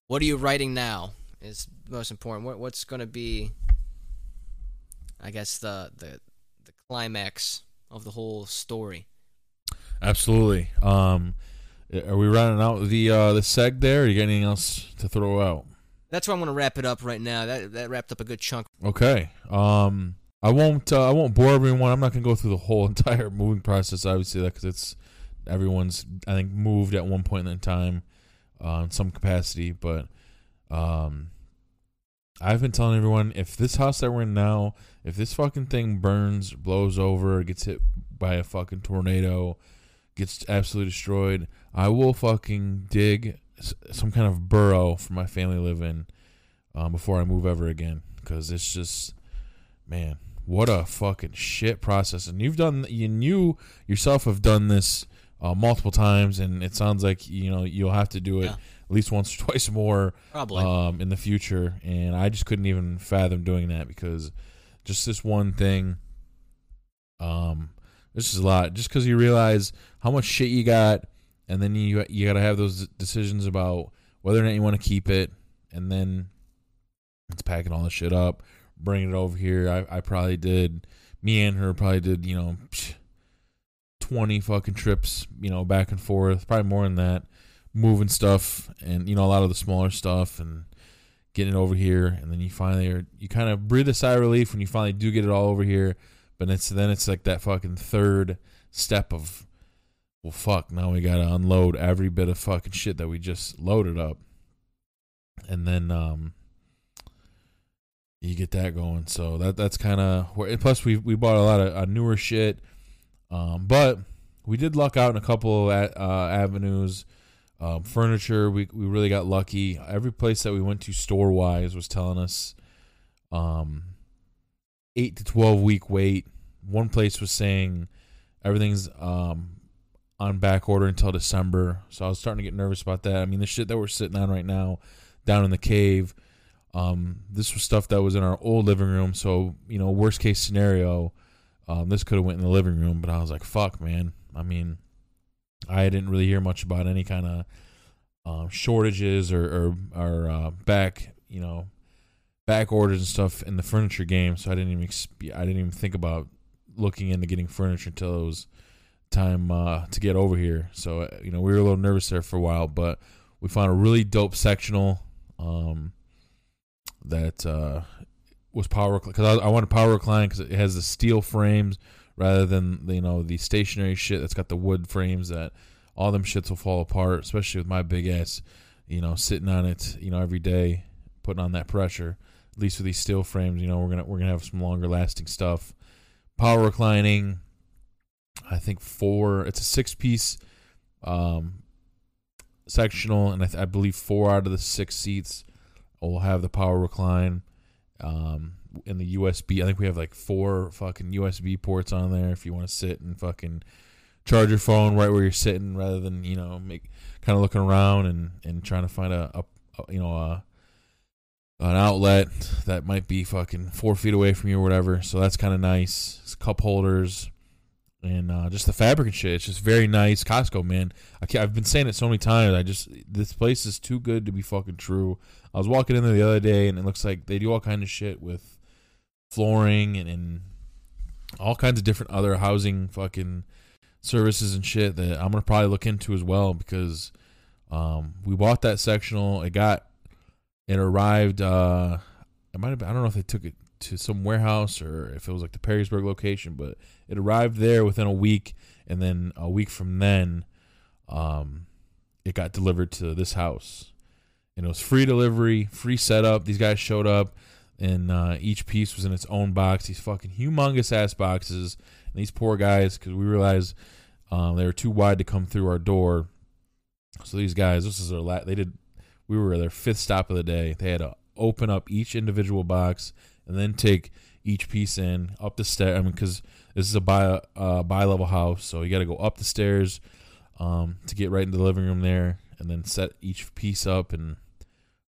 [0.07, 1.11] what are you writing now
[1.41, 2.45] is most important.
[2.45, 3.51] What what's going to be,
[5.19, 6.19] I guess the the
[6.65, 9.07] the climax of the whole story.
[10.01, 10.69] Absolutely.
[10.82, 11.36] Um,
[12.07, 14.07] are we running out the uh, the seg there?
[14.07, 15.65] You got anything else to throw out?
[16.12, 17.45] That's where I'm going to wrap it up right now.
[17.45, 18.68] That that wrapped up a good chunk.
[18.84, 19.30] Okay.
[19.49, 20.91] Um, I won't.
[20.91, 21.91] Uh, I won't bore everyone.
[21.91, 24.05] I'm not gonna go through the whole entire moving process.
[24.05, 24.95] Obviously, because it's
[25.47, 26.05] everyone's.
[26.28, 28.03] I think moved at one point in time,
[28.64, 29.72] uh, in some capacity.
[29.72, 30.07] But
[30.70, 31.30] um,
[32.41, 35.97] I've been telling everyone if this house that we're in now, if this fucking thing
[35.97, 37.82] burns, blows over, gets hit
[38.18, 39.57] by a fucking tornado,
[40.16, 43.39] gets absolutely destroyed, I will fucking dig
[43.91, 46.07] some kind of burrow for my family to live in
[46.76, 48.01] um, before I move ever again.
[48.16, 49.14] Because it's just,
[49.88, 52.28] man, what a fucking shit process.
[52.28, 53.57] And you've done, you, you
[53.88, 55.05] yourself have done this
[55.41, 58.51] uh, multiple times, and it sounds like you know you'll have to do it Yeah.
[58.51, 60.64] at least once or twice more Probably.
[60.64, 61.80] um, in the future.
[61.84, 64.32] And I just couldn't even fathom doing that because
[64.86, 65.97] just this one thing,
[67.20, 67.72] um,
[68.14, 68.74] this is a lot.
[68.74, 71.05] Just because you realize how much shit you got,
[71.52, 73.91] and then you you got to have those decisions about
[74.22, 75.32] whether or not you want to keep it,
[75.72, 76.30] and then
[77.30, 78.41] it's packing all the shit up,
[78.78, 79.70] bringing it over here.
[79.70, 80.88] I I probably did.
[81.22, 82.26] Me and her probably did.
[82.26, 82.58] You know.
[83.99, 87.24] 20 fucking trips, you know, back and forth, probably more than that,
[87.74, 90.66] moving stuff and, you know, a lot of the smaller stuff and
[91.34, 92.08] getting it over here.
[92.22, 94.68] And then you finally are, you kind of breathe a sigh of relief when you
[94.68, 95.95] finally do get it all over here.
[96.38, 98.38] But it's, then it's like that fucking third
[98.70, 99.47] step of,
[100.24, 103.59] well, fuck, now we got to unload every bit of fucking shit that we just
[103.59, 104.17] loaded up.
[105.47, 106.34] And then, um,
[108.22, 109.07] you get that going.
[109.07, 110.55] So that that's kind of where.
[110.57, 112.59] Plus, we we bought a lot of uh, newer shit.
[113.32, 113.99] Um, but
[114.45, 117.05] we did luck out in a couple of uh, avenues.
[117.59, 119.80] Um, furniture, we we really got lucky.
[119.88, 122.55] Every place that we went to store wise was telling us
[123.32, 123.84] um,
[124.95, 126.28] eight to twelve week wait.
[126.67, 127.88] One place was saying
[128.45, 129.51] everything's um,
[130.22, 131.80] on back order until December.
[131.89, 133.15] So I was starting to get nervous about that.
[133.15, 134.78] I mean, the shit that we're sitting on right now
[135.26, 136.13] down in the cave.
[136.76, 139.15] Um, this was stuff that was in our old living room.
[139.15, 141.11] So you know, worst case scenario,
[141.67, 144.13] um, this could have went in the living room, but I was like, "Fuck, man."
[144.36, 144.78] I mean,
[145.67, 147.45] I didn't really hear much about any kind of
[148.26, 151.65] um, shortages or or, or uh, back, you know,
[152.45, 154.38] back orders and stuff in the furniture game.
[154.38, 154.88] So I didn't even
[155.36, 156.28] I didn't even think about
[156.78, 158.47] looking into getting furniture until it was
[159.12, 160.70] time uh, to get over here.
[160.74, 162.99] So uh, you know we were a little nervous there for a while, but
[163.39, 165.03] we found a really dope sectional
[165.38, 165.93] um,
[167.05, 167.82] that uh,
[168.53, 171.78] was power because I, I wanted power recline because it has the steel frames
[172.16, 175.53] rather than you know the stationary shit that's got the wood frames that
[175.95, 178.41] all them shits will fall apart, especially with my big ass,
[178.88, 180.86] you know, sitting on it, you know, every day,
[181.22, 182.18] putting on that pressure.
[182.55, 184.88] At least with these steel frames, you know, we're gonna we're gonna have some longer
[184.88, 185.74] lasting stuff.
[186.38, 187.39] Power reclining,
[188.49, 189.45] I think four.
[189.45, 190.38] It's a six piece
[191.03, 191.63] um,
[192.67, 195.45] sectional, and I, th- I believe four out of the six seats
[196.01, 197.43] will have the power recline.
[197.99, 198.53] Um,
[198.86, 202.45] in the USB, I think we have like four fucking USB ports on there if
[202.45, 203.63] you want to sit and fucking
[204.23, 206.89] charge your phone right where you're sitting rather than you know make
[207.21, 209.43] kind of looking around and and trying to find a, a,
[209.79, 210.43] a you know a
[211.59, 212.27] an outlet
[212.65, 215.01] that might be fucking four feet away from you or whatever.
[215.01, 216.19] So that's kind of nice.
[216.23, 217.29] It's cup holders
[218.04, 219.34] and uh, just the fabric and shit.
[219.34, 220.24] It's just very nice.
[220.24, 220.91] Costco, man.
[221.22, 222.56] I have been saying it so many times.
[222.56, 225.18] I just this place is too good to be fucking true.
[225.54, 227.60] I was walking in there the other day and it looks like they do all
[227.60, 228.58] kind of shit with
[229.30, 230.41] flooring and, and
[231.39, 233.43] all kinds of different other housing fucking
[234.02, 237.12] services and shit that I'm gonna probably look into as well because
[237.70, 239.43] um, we bought that sectional.
[239.43, 239.86] It got
[240.68, 241.41] it arrived.
[241.41, 241.99] Uh,
[242.54, 242.80] it might have.
[242.80, 245.41] Been, I don't know if they took it to some warehouse or if it was
[245.41, 246.77] like the Perrysburg location, but
[247.07, 248.55] it arrived there within a week,
[248.88, 250.45] and then a week from then,
[251.09, 251.65] um,
[252.23, 253.91] it got delivered to this house,
[254.55, 256.45] and it was free delivery, free setup.
[256.45, 257.36] These guys showed up,
[257.79, 259.88] and uh, each piece was in its own box.
[259.88, 261.77] These fucking humongous ass boxes,
[262.13, 263.75] and these poor guys, because we realized
[264.29, 266.27] um, they were too wide to come through our door.
[267.23, 268.73] So these guys, this is their la- they did.
[269.27, 270.75] We were their fifth stop of the day.
[270.77, 273.13] They had to open up each individual box
[273.52, 274.12] and then take
[274.45, 275.97] each piece in up the stair.
[275.97, 276.41] I mean, because
[276.74, 279.43] this is a bi uh, bi level house, so you got to go up the
[279.43, 279.99] stairs
[280.58, 284.14] um, to get right into the living room there, and then set each piece up.
[284.14, 284.38] And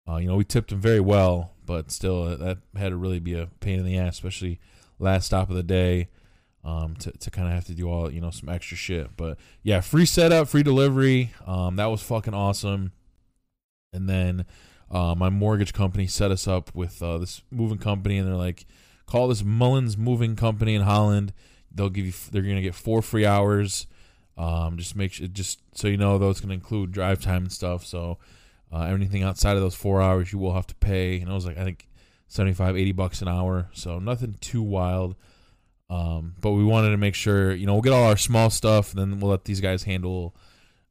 [0.08, 3.20] uh, you know, we tipped them very well, but still, uh, that had to really
[3.20, 4.60] be a pain in the ass, especially
[5.00, 6.10] last stop of the day.
[6.66, 9.38] Um, to, to kind of have to do all you know some extra shit, but
[9.64, 11.34] yeah, free setup, free delivery.
[11.46, 12.94] Um, that was fucking awesome.
[13.92, 14.46] And then
[14.94, 18.68] uh, my mortgage company set us up with uh, this moving company, and they're like,
[19.08, 21.34] call this Mullins Moving Company in Holland.
[21.74, 23.88] They'll give you, they're gonna get four free hours.
[24.38, 27.84] Um, just make sure, just so you know, those gonna include drive time and stuff.
[27.84, 28.20] So
[28.72, 31.20] uh, anything outside of those four hours, you will have to pay.
[31.20, 31.88] And I was like, I think
[32.28, 33.70] 75, 80 bucks an hour.
[33.74, 35.16] So nothing too wild.
[35.90, 38.92] Um, but we wanted to make sure, you know, we'll get all our small stuff,
[38.92, 40.36] and then we'll let these guys handle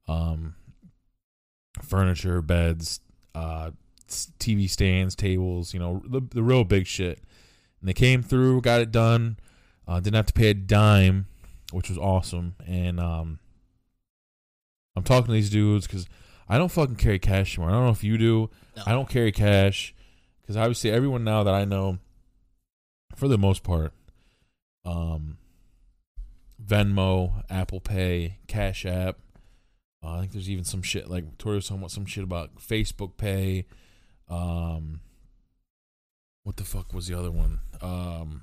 [0.07, 0.55] um,
[1.83, 3.01] furniture, beds,
[3.35, 3.71] uh,
[4.39, 7.19] TV stands, tables, you know, the, the real big shit.
[7.81, 9.39] And they came through, got it done.
[9.87, 11.27] Uh, didn't have to pay a dime,
[11.73, 12.55] which was awesome.
[12.67, 13.41] And um,
[14.95, 16.07] I'm talking to these dudes because
[16.49, 17.71] I don't fucking carry cash anymore.
[17.71, 18.51] I don't know if you do.
[18.77, 18.83] No.
[18.87, 19.95] I don't carry cash
[20.41, 21.99] because obviously everyone now that I know,
[23.17, 23.93] for the most part,
[24.85, 25.39] um,
[26.65, 29.19] Venmo, Apple Pay, Cash App.
[30.05, 33.17] Uh, I think there's even some shit like Tori was talking some shit about Facebook
[33.17, 33.67] Pay.
[34.29, 35.01] Um,
[36.45, 37.61] what the fuck was the other one?
[37.81, 38.43] Um,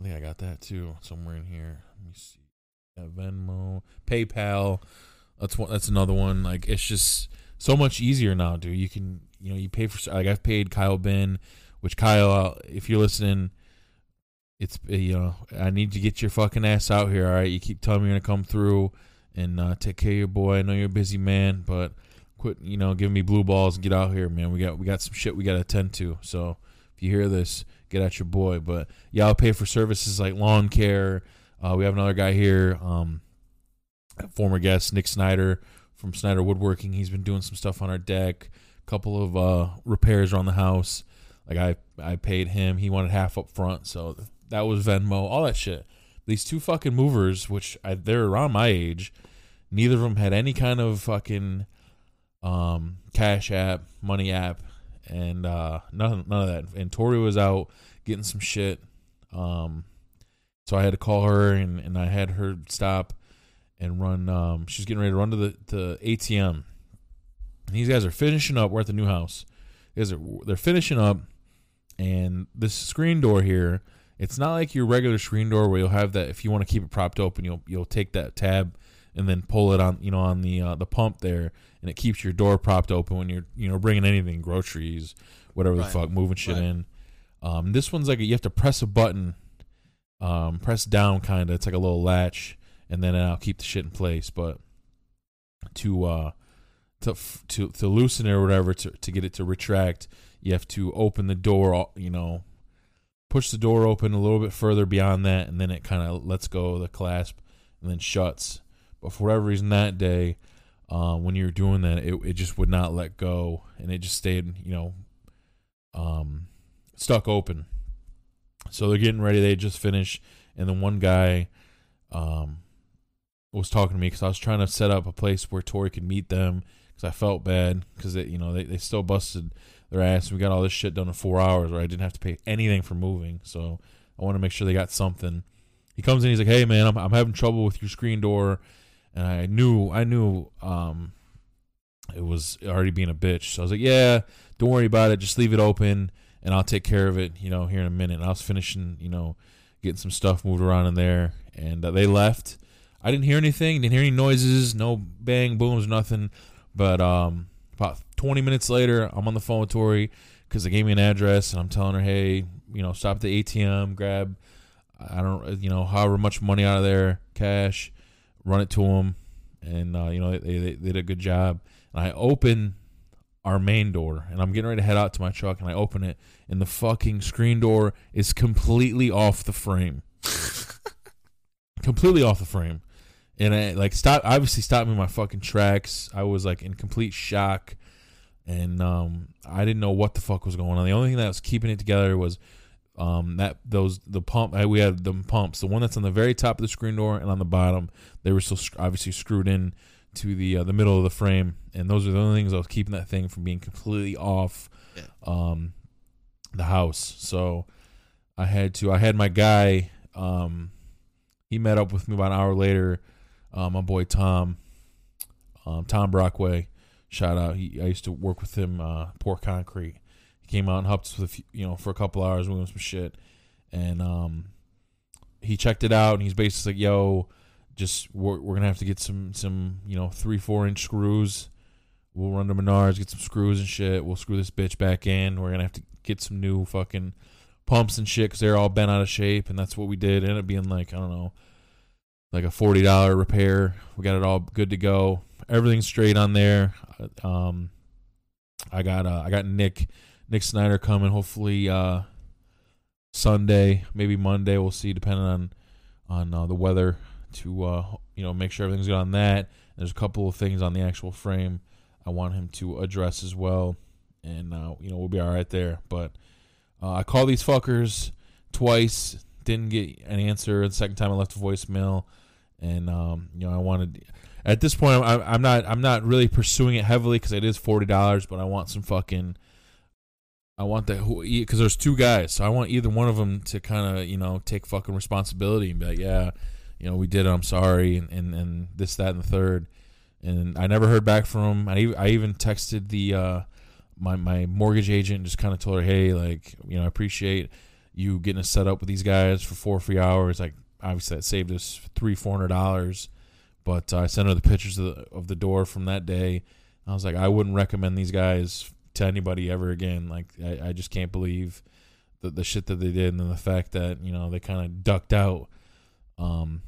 [0.00, 1.82] I think I got that too somewhere in here.
[1.98, 2.40] Let me see.
[2.96, 4.82] Yeah, Venmo, PayPal.
[5.38, 5.70] That's one.
[5.70, 6.42] That's another one.
[6.42, 7.28] Like it's just
[7.58, 8.76] so much easier now, dude.
[8.76, 11.38] You can you know you pay for like I've paid Kyle Ben,
[11.80, 13.50] which Kyle, if you're listening,
[14.58, 17.26] it's you know I need to get your fucking ass out here.
[17.26, 18.92] All right, you keep telling me you're gonna come through
[19.34, 20.58] and uh, take care of your boy.
[20.58, 21.92] I know you're a busy man, but
[22.40, 24.50] quit you know giving me blue balls and get out here, man.
[24.50, 26.18] We got we got some shit we got to attend to.
[26.22, 26.56] So
[26.96, 28.60] if you hear this, get at your boy.
[28.60, 31.22] But yeah, I'll pay for services like lawn care.
[31.62, 33.20] Uh, we have another guy here, um,
[34.34, 35.60] former guest Nick Snyder
[35.94, 36.94] from Snyder Woodworking.
[36.94, 38.50] He's been doing some stuff on our deck.
[38.82, 41.04] A couple of uh, repairs around the house.
[41.46, 42.78] Like I I paid him.
[42.78, 44.16] He wanted half up front, so
[44.48, 45.12] that was Venmo.
[45.12, 45.84] All that shit.
[46.26, 49.12] These two fucking movers, which I, they're around my age,
[49.70, 51.66] neither of them had any kind of fucking
[52.42, 54.60] um, Cash App, Money App,
[55.06, 56.64] and uh, none none of that.
[56.74, 57.68] And Tori was out
[58.04, 58.80] getting some shit,
[59.32, 59.84] um,
[60.66, 63.12] so I had to call her and, and I had her stop
[63.78, 64.28] and run.
[64.28, 66.64] Um, she's getting ready to run to the the ATM.
[67.66, 68.70] And these guys are finishing up.
[68.70, 69.46] We're at the new house.
[69.96, 70.04] Are
[70.44, 71.18] they're finishing up,
[71.98, 73.82] and this screen door here.
[74.18, 76.28] It's not like your regular screen door where you'll have that.
[76.28, 78.76] If you want to keep it propped open, you'll you'll take that tab
[79.14, 81.94] and then pull it on you know on the uh, the pump there, and it
[81.96, 85.14] keeps your door propped open when you're you know bringing anything, groceries,
[85.54, 86.64] whatever the fuck, moving shit Right.
[86.64, 86.86] in.
[87.42, 89.34] Um, this one's like you have to press a button,
[90.20, 91.54] um, press down kind of.
[91.54, 92.58] It's like a little latch,
[92.88, 94.30] and then I'll keep the shit in place.
[94.30, 94.58] But
[95.74, 96.30] to uh,
[97.02, 97.14] to
[97.48, 100.06] to to loosen it or whatever to to get it to retract,
[100.40, 101.88] you have to open the door.
[101.96, 102.42] You know,
[103.30, 106.24] push the door open a little bit further beyond that, and then it kind of
[106.26, 107.38] lets go of the clasp
[107.80, 108.60] and then shuts.
[109.00, 110.36] But for whatever reason, that day,
[110.88, 113.98] uh, when you were doing that, it it just would not let go, and it
[113.98, 114.94] just stayed, you know,
[115.94, 116.48] um,
[116.96, 117.66] stuck open.
[118.70, 119.40] So they're getting ready.
[119.40, 120.22] They just finished,
[120.56, 121.48] and then one guy,
[122.12, 122.58] um,
[123.52, 125.90] was talking to me because I was trying to set up a place where Tori
[125.90, 129.52] could meet them because I felt bad because you know they, they still busted
[129.90, 130.30] their ass.
[130.30, 132.36] We got all this shit done in four hours where I didn't have to pay
[132.46, 133.40] anything for moving.
[133.42, 133.80] So
[134.18, 135.42] I want to make sure they got something.
[135.94, 138.60] He comes in, he's like, "Hey man, I'm I'm having trouble with your screen door,"
[139.14, 141.12] and I knew I knew um
[142.14, 143.54] it was already being a bitch.
[143.54, 144.20] So I was like, "Yeah,
[144.58, 145.18] don't worry about it.
[145.18, 146.10] Just leave it open,
[146.42, 147.32] and I'll take care of it.
[147.40, 149.36] You know, here in a minute." And I was finishing, you know,
[149.82, 152.58] getting some stuff moved around in there, and uh, they left.
[153.02, 156.30] I didn't hear anything, didn't hear any noises, no bang booms, nothing.
[156.74, 160.10] But um, about 20 minutes later, I'm on the phone with Tori
[160.48, 163.22] because they gave me an address, and I'm telling her, hey, you know, stop at
[163.22, 164.36] the ATM, grab,
[164.98, 167.90] I don't, you know, however much money out of there, cash,
[168.44, 169.16] run it to them,
[169.62, 171.60] and uh, you know, they, they, they did a good job.
[171.92, 172.74] And I open
[173.44, 175.72] our main door, and I'm getting ready to head out to my truck, and I
[175.72, 176.18] open it,
[176.48, 180.02] and the fucking screen door is completely off the frame.
[181.82, 182.82] completely off the frame
[183.40, 186.10] and I like stop obviously stopped me in my fucking tracks.
[186.14, 187.74] I was like in complete shock,
[188.46, 190.84] and um, I didn't know what the fuck was going on.
[190.84, 192.38] The only thing that was keeping it together was
[193.00, 196.10] um, that those the pump uh, we had the pumps, the one that's on the
[196.10, 197.90] very top of the screen door and on the bottom,
[198.22, 199.72] they were still obviously screwed in
[200.14, 202.58] to the uh, the middle of the frame, and those are the only things I
[202.58, 205.02] was keeping that thing from being completely off Yeah.
[205.26, 205.72] um,
[206.52, 207.14] the house.
[207.18, 207.66] So
[208.36, 209.90] I had to I had my guy.
[210.14, 210.72] Um,
[211.48, 213.00] he met up with me about an hour later
[213.54, 214.58] uh, my boy Tom,
[215.66, 216.68] um, Tom Brockway,
[217.08, 217.56] shout out.
[217.56, 218.80] He I used to work with him.
[218.80, 219.96] Uh, Pour Concrete.
[220.50, 222.76] Came out and helped us with you know for a couple hours We doing some
[222.76, 223.14] shit,
[223.70, 224.46] and um,
[225.40, 227.28] he checked it out and he's basically like, "Yo,
[227.76, 231.50] just we're, we're gonna have to get some some you know three four inch screws.
[232.14, 234.04] We'll run to Menards, get some screws and shit.
[234.04, 235.40] We'll screw this bitch back in.
[235.40, 237.14] We're gonna have to get some new fucking
[237.66, 240.24] pumps and shit because they're all bent out of shape, and that's what we did.
[240.24, 241.32] It ended up being like I don't know
[242.32, 243.76] like a forty dollar repair.
[243.96, 245.20] We got it all good to go.
[245.48, 246.74] Everything's straight on there.
[247.22, 247.70] Um,
[248.72, 249.88] I got uh, I got Nick
[250.30, 251.10] Nick Snyder coming.
[251.10, 252.02] Hopefully uh,
[253.12, 254.56] Sunday, maybe Monday.
[254.56, 255.52] We'll see, depending on
[256.08, 256.96] on uh, the weather.
[257.32, 257.84] To uh,
[258.16, 259.48] you know, make sure everything's good on that.
[259.76, 261.60] There's a couple of things on the actual frame
[262.04, 263.76] I want him to address as well,
[264.24, 265.78] and uh, you know we'll be all right there.
[265.88, 266.12] But
[266.82, 268.10] uh, I called these fuckers
[268.52, 270.66] twice, didn't get an answer.
[270.66, 272.04] The second time I left a voicemail
[272.60, 274.04] and um, you know I wanted
[274.44, 277.56] at this point I'm, I'm not I'm not really pursuing it heavily because it is
[277.56, 279.36] forty dollars, but I want some fucking
[280.60, 283.60] I want that because there's two guys, so I want either one of them to
[283.60, 286.32] kind of you know take fucking responsibility and be like, yeah,
[286.78, 289.68] you know we did it, I'm sorry, and and, and this that and the third,
[290.22, 291.68] and I never heard back from him.
[291.70, 293.40] I I even texted the uh,
[293.98, 297.48] my my mortgage agent, just kind of told her, hey, like you know I appreciate
[297.94, 300.52] you getting us set up with these guys for four free hours, like
[300.82, 303.08] obviously that saved us three four hundred dollars.
[303.64, 306.42] But uh, I sent her the pictures of the, of the door from that day.
[306.86, 310.08] I was like, I wouldn't recommend these guys to anybody ever again.
[310.08, 311.62] Like, I, I just can't believe
[312.20, 314.82] the the shit that they did, and the fact that you know they kind of
[314.84, 315.48] ducked out.
[316.18, 316.62] Um,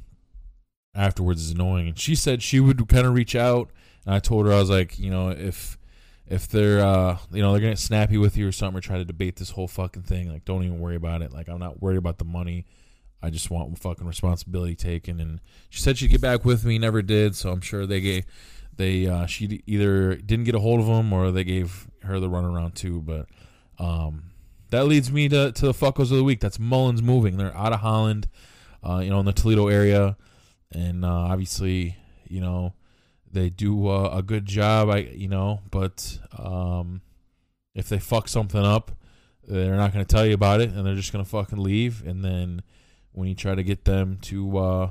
[0.95, 1.89] afterwards is annoying.
[1.89, 3.71] And she said she would kind of reach out,
[4.05, 5.79] and I told her I was like, you know, if
[6.27, 8.97] if they're uh you know they're gonna get snappy with you or something or try
[8.97, 11.33] to debate this whole fucking thing, like don't even worry about it.
[11.33, 12.67] Like I'm not worried about the money.
[13.25, 15.21] I just want fucking responsibility taken.
[15.21, 17.37] And she said she'd get back with me, never did.
[17.37, 18.25] So I'm sure they gave
[18.77, 22.29] they uh, she either didn't get a hold of him or they gave her the
[22.29, 23.01] runaround too.
[23.01, 23.27] But
[23.79, 24.25] um,
[24.71, 26.41] that leads me to to the fuckos of the week.
[26.41, 27.37] That's Mullins moving.
[27.37, 28.29] They're out of Holland,
[28.83, 30.17] uh, you know, in the Toledo area,
[30.73, 31.97] and uh, obviously,
[32.29, 32.75] you know,
[33.31, 34.91] they do uh, a good job.
[34.91, 37.03] I you know, but um,
[37.75, 38.93] if they fuck something up,
[39.47, 42.07] they're not going to tell you about it, and they're just going to fucking leave,
[42.07, 42.63] and then
[43.13, 44.91] when you try to get them to, uh,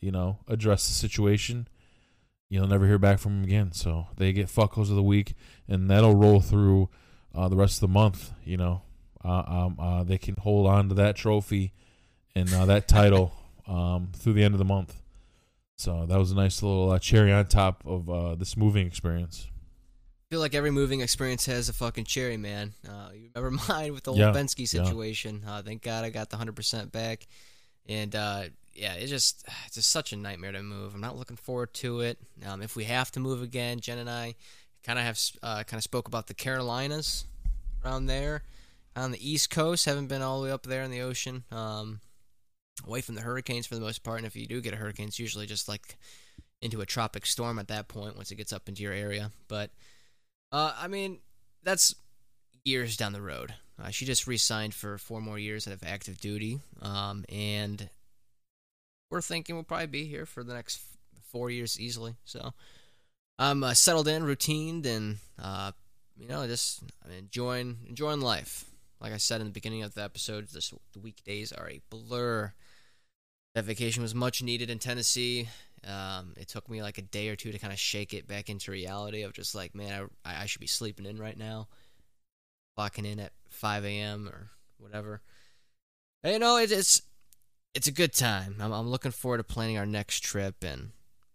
[0.00, 1.66] you know, address the situation,
[2.48, 3.72] you'll never hear back from them again.
[3.72, 5.34] So they get fuckos of the week,
[5.68, 6.88] and that'll roll through
[7.34, 8.30] uh, the rest of the month.
[8.44, 8.82] You know,
[9.24, 11.72] uh, um, uh, they can hold on to that trophy
[12.34, 13.32] and uh, that title
[13.66, 14.94] um, through the end of the month.
[15.76, 19.48] So that was a nice little uh, cherry on top of uh, this moving experience.
[19.50, 22.74] I feel like every moving experience has a fucking cherry, man.
[22.88, 24.84] Uh, you remember mine with the Yeah, Bensky yeah.
[24.84, 25.42] situation.
[25.46, 27.26] Uh, thank God I got the hundred percent back,
[27.88, 30.94] and uh, yeah, it's just it's just such a nightmare to move.
[30.94, 32.18] I'm not looking forward to it.
[32.46, 34.34] Um, if we have to move again, Jen and I
[34.82, 37.24] kind of have uh, kind of spoke about the Carolinas
[37.84, 38.42] around there
[38.96, 39.84] on the East Coast.
[39.86, 42.00] Haven't been all the way up there in the ocean, um,
[42.86, 44.18] away from the hurricanes for the most part.
[44.18, 45.96] And if you do get a hurricane, it's usually just like
[46.60, 49.30] into a tropic storm at that point once it gets up into your area.
[49.48, 49.70] But
[50.52, 51.18] uh, I mean,
[51.62, 51.94] that's
[52.64, 53.54] years down the road.
[53.82, 57.88] Uh, she just re-signed for four more years out of active duty, um, and
[59.14, 60.80] we're thinking we'll probably be here for the next
[61.30, 62.16] four years easily.
[62.24, 62.52] So
[63.38, 65.70] I'm uh, settled in, routined, and uh,
[66.16, 66.82] you know, just
[67.16, 68.64] enjoying enjoying life.
[69.00, 72.52] Like I said in the beginning of the episode, this, the weekdays are a blur.
[73.54, 75.48] That vacation was much needed in Tennessee.
[75.86, 78.48] Um, it took me like a day or two to kind of shake it back
[78.48, 81.68] into reality of just like, man, I, I should be sleeping in right now,
[82.76, 84.28] clocking in at 5 a.m.
[84.28, 85.20] or whatever.
[86.24, 87.02] And, you know, it, it's
[87.74, 88.56] it's a good time.
[88.60, 90.90] I'm, I'm looking forward to planning our next trip and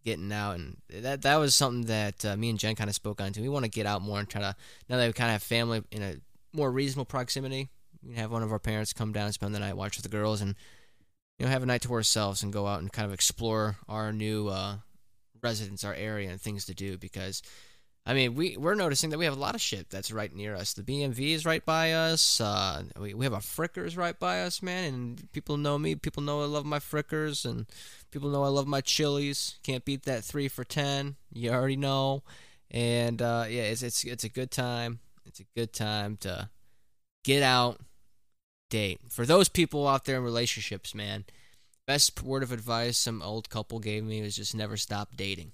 [0.06, 3.22] getting out, and that that was something that uh, me and Jen kind of spoke
[3.22, 3.42] on too.
[3.42, 4.56] We want to get out more and try to
[4.90, 6.16] now that we kind of have family in a
[6.54, 7.70] more reasonable proximity.
[8.02, 10.10] We have one of our parents come down and spend the night, watch with the
[10.10, 10.56] girls, and
[11.38, 14.14] you know have a night to ourselves and go out and kind of explore our
[14.14, 14.78] new uh,
[15.44, 17.42] residence, our area, and things to do because
[18.10, 20.56] I mean, we we're noticing that we have a lot of shit that's right near
[20.56, 20.74] us.
[20.74, 22.42] The BMV is right by us.
[22.42, 24.92] Uh, we we have a Fricker's right by us, man.
[24.92, 25.94] And people know me.
[25.94, 27.68] People know I love my Fricker's, and
[28.10, 29.60] people know I love my Chili's.
[29.62, 31.18] Can't beat that three for ten.
[31.32, 32.24] You already know.
[32.72, 35.02] And uh, yeah, it's it's it's a good time.
[35.28, 36.50] It's a good time to
[37.24, 37.80] get out,
[38.72, 39.02] date.
[39.10, 41.26] For those people out there in relationships, man,
[41.86, 45.52] best word of advice some old couple gave me was just never stop dating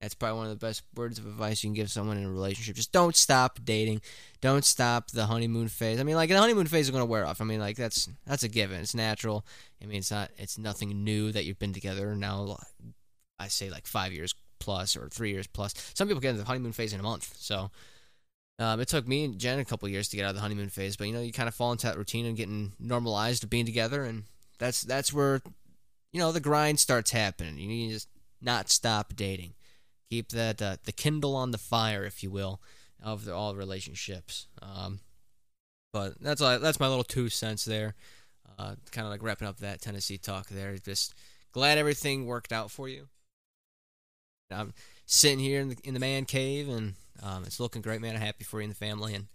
[0.00, 2.30] that's probably one of the best words of advice you can give someone in a
[2.30, 2.74] relationship.
[2.74, 4.00] Just don't stop dating.
[4.40, 6.00] Don't stop the honeymoon phase.
[6.00, 7.42] I mean, like the honeymoon phase is going to wear off.
[7.42, 8.80] I mean, like that's that's a given.
[8.80, 9.44] It's natural.
[9.82, 10.30] I mean, it's not.
[10.38, 12.58] It's nothing new that you've been together now.
[13.38, 15.74] I say like five years plus or three years plus.
[15.94, 17.34] Some people get into the honeymoon phase in a month.
[17.36, 17.70] So
[18.58, 20.70] um, it took me and Jen a couple years to get out of the honeymoon
[20.70, 20.96] phase.
[20.96, 23.66] But you know, you kind of fall into that routine and getting normalized of being
[23.66, 24.24] together, and
[24.58, 25.42] that's that's where
[26.10, 27.58] you know the grind starts happening.
[27.58, 28.08] You need to just
[28.40, 29.52] not stop dating
[30.10, 32.60] keep that uh, the kindle on the fire, if you will,
[33.02, 34.48] of the, all relationships.
[34.60, 35.00] Um,
[35.92, 37.94] but that's all, that's my little two cents there.
[38.58, 40.76] Uh, kind of like wrapping up that Tennessee talk there.
[40.76, 41.14] Just
[41.52, 43.08] glad everything worked out for you.
[44.50, 44.74] I'm
[45.06, 48.16] sitting here in the, in the man cave, and um, it's looking great, man.
[48.16, 49.14] I'm happy for you and the family.
[49.14, 49.28] And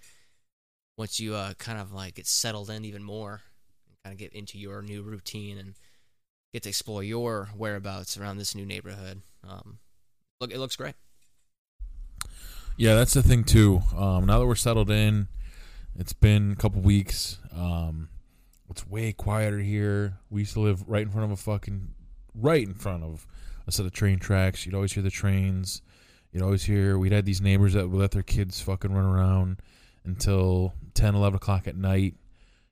[0.97, 3.41] once you uh, kind of like get settled in even more,
[3.88, 5.76] and kind of get into your new routine and
[6.53, 9.80] get to explore your whereabouts around this new neighborhood, um,
[10.40, 10.96] look, it looks great.
[12.78, 13.82] Yeah, that's the thing too.
[13.96, 15.28] Um, now that we're settled in,
[15.98, 17.40] it's been a couple weeks.
[17.56, 18.10] Um,
[18.70, 20.20] it's way quieter here.
[20.30, 21.94] We used to live right in front of a fucking,
[22.34, 23.26] right in front of
[23.66, 24.66] a set of train tracks.
[24.66, 25.82] You'd always hear the trains.
[26.32, 26.98] You'd always hear.
[26.98, 29.62] We'd had these neighbors that would let their kids fucking run around
[30.04, 32.16] until 10, 11 o'clock at night.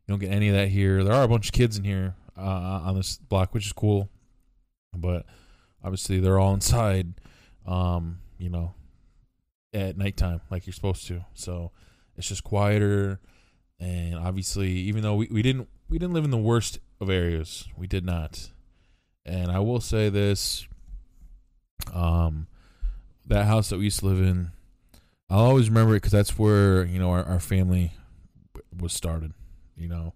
[0.05, 1.01] You don't get any of that here.
[1.03, 4.09] There are a bunch of kids in here uh, on this block, which is cool,
[4.93, 5.26] but
[5.82, 7.14] obviously they're all inside
[7.66, 8.74] um, you know,
[9.74, 11.26] at nighttime like you're supposed to.
[11.34, 11.72] So
[12.16, 13.20] it's just quieter
[13.80, 17.68] and obviously even though we, we didn't we didn't live in the worst of areas.
[17.78, 18.51] We did not.
[19.26, 20.68] And I will say this
[21.93, 22.47] um
[23.26, 24.51] that house that we used to live in
[25.30, 27.93] I'll always remember it because that's where you know our, our family
[28.80, 29.34] was started.
[29.76, 30.14] You know,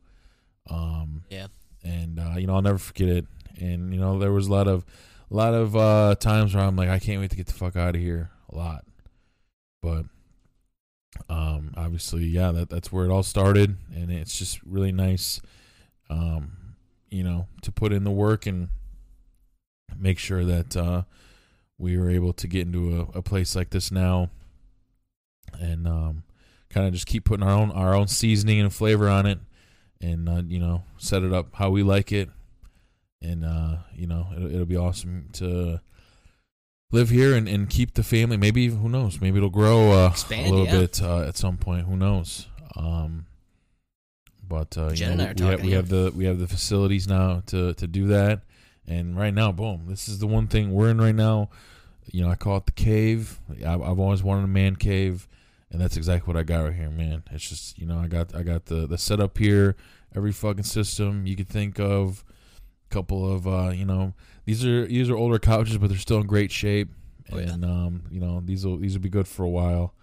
[0.70, 1.48] um, yeah,
[1.84, 3.26] and uh, you know I'll never forget it.
[3.60, 4.86] And you know there was a lot of
[5.30, 7.76] a lot of uh, times where I'm like, I can't wait to get the fuck
[7.76, 8.30] out of here.
[8.52, 8.86] A lot,
[9.82, 10.06] but
[11.30, 15.42] um, obviously, yeah, that that's where it all started, and it's just really nice,
[16.10, 16.76] um,
[17.10, 18.70] you know, to put in the work and
[19.98, 21.04] make sure that uh,
[21.78, 24.30] we were able to get into a, a place like this now,
[25.60, 26.24] and um,
[26.70, 29.40] kind of just keep putting our own our own seasoning and flavor on it,
[30.00, 32.30] and uh, you know, set it up how we like it
[33.22, 35.80] and uh, you know it'll, it'll, be awesome to
[36.92, 38.38] live here and, and keep the family.
[38.38, 39.20] Maybe who knows?
[39.22, 40.80] Maybe it'll grow uh, Expand, a little yeah.
[40.80, 41.86] bit uh, at some point.
[41.86, 42.48] Who knows?
[42.76, 43.26] Um,
[44.48, 47.44] but uh, you know, I we, talking, we have the we have the facilities now
[47.48, 48.42] to to do that.
[48.90, 49.86] And right now, boom!
[49.88, 51.50] This is the one thing we're in right now.
[52.10, 53.40] You know, I call it the cave.
[53.66, 55.28] I, I've always wanted a man cave,
[55.70, 57.24] and that's exactly what I got right here, man.
[57.32, 59.76] It's just you know, I got I got the the setup here,
[60.16, 62.24] every fucking system you could think of
[62.90, 64.14] couple of uh, you know
[64.46, 66.90] these are these are older couches, but they're still in great shape,
[67.32, 67.52] Oh, yeah.
[67.54, 69.94] and um, you know these will these will be good for a while.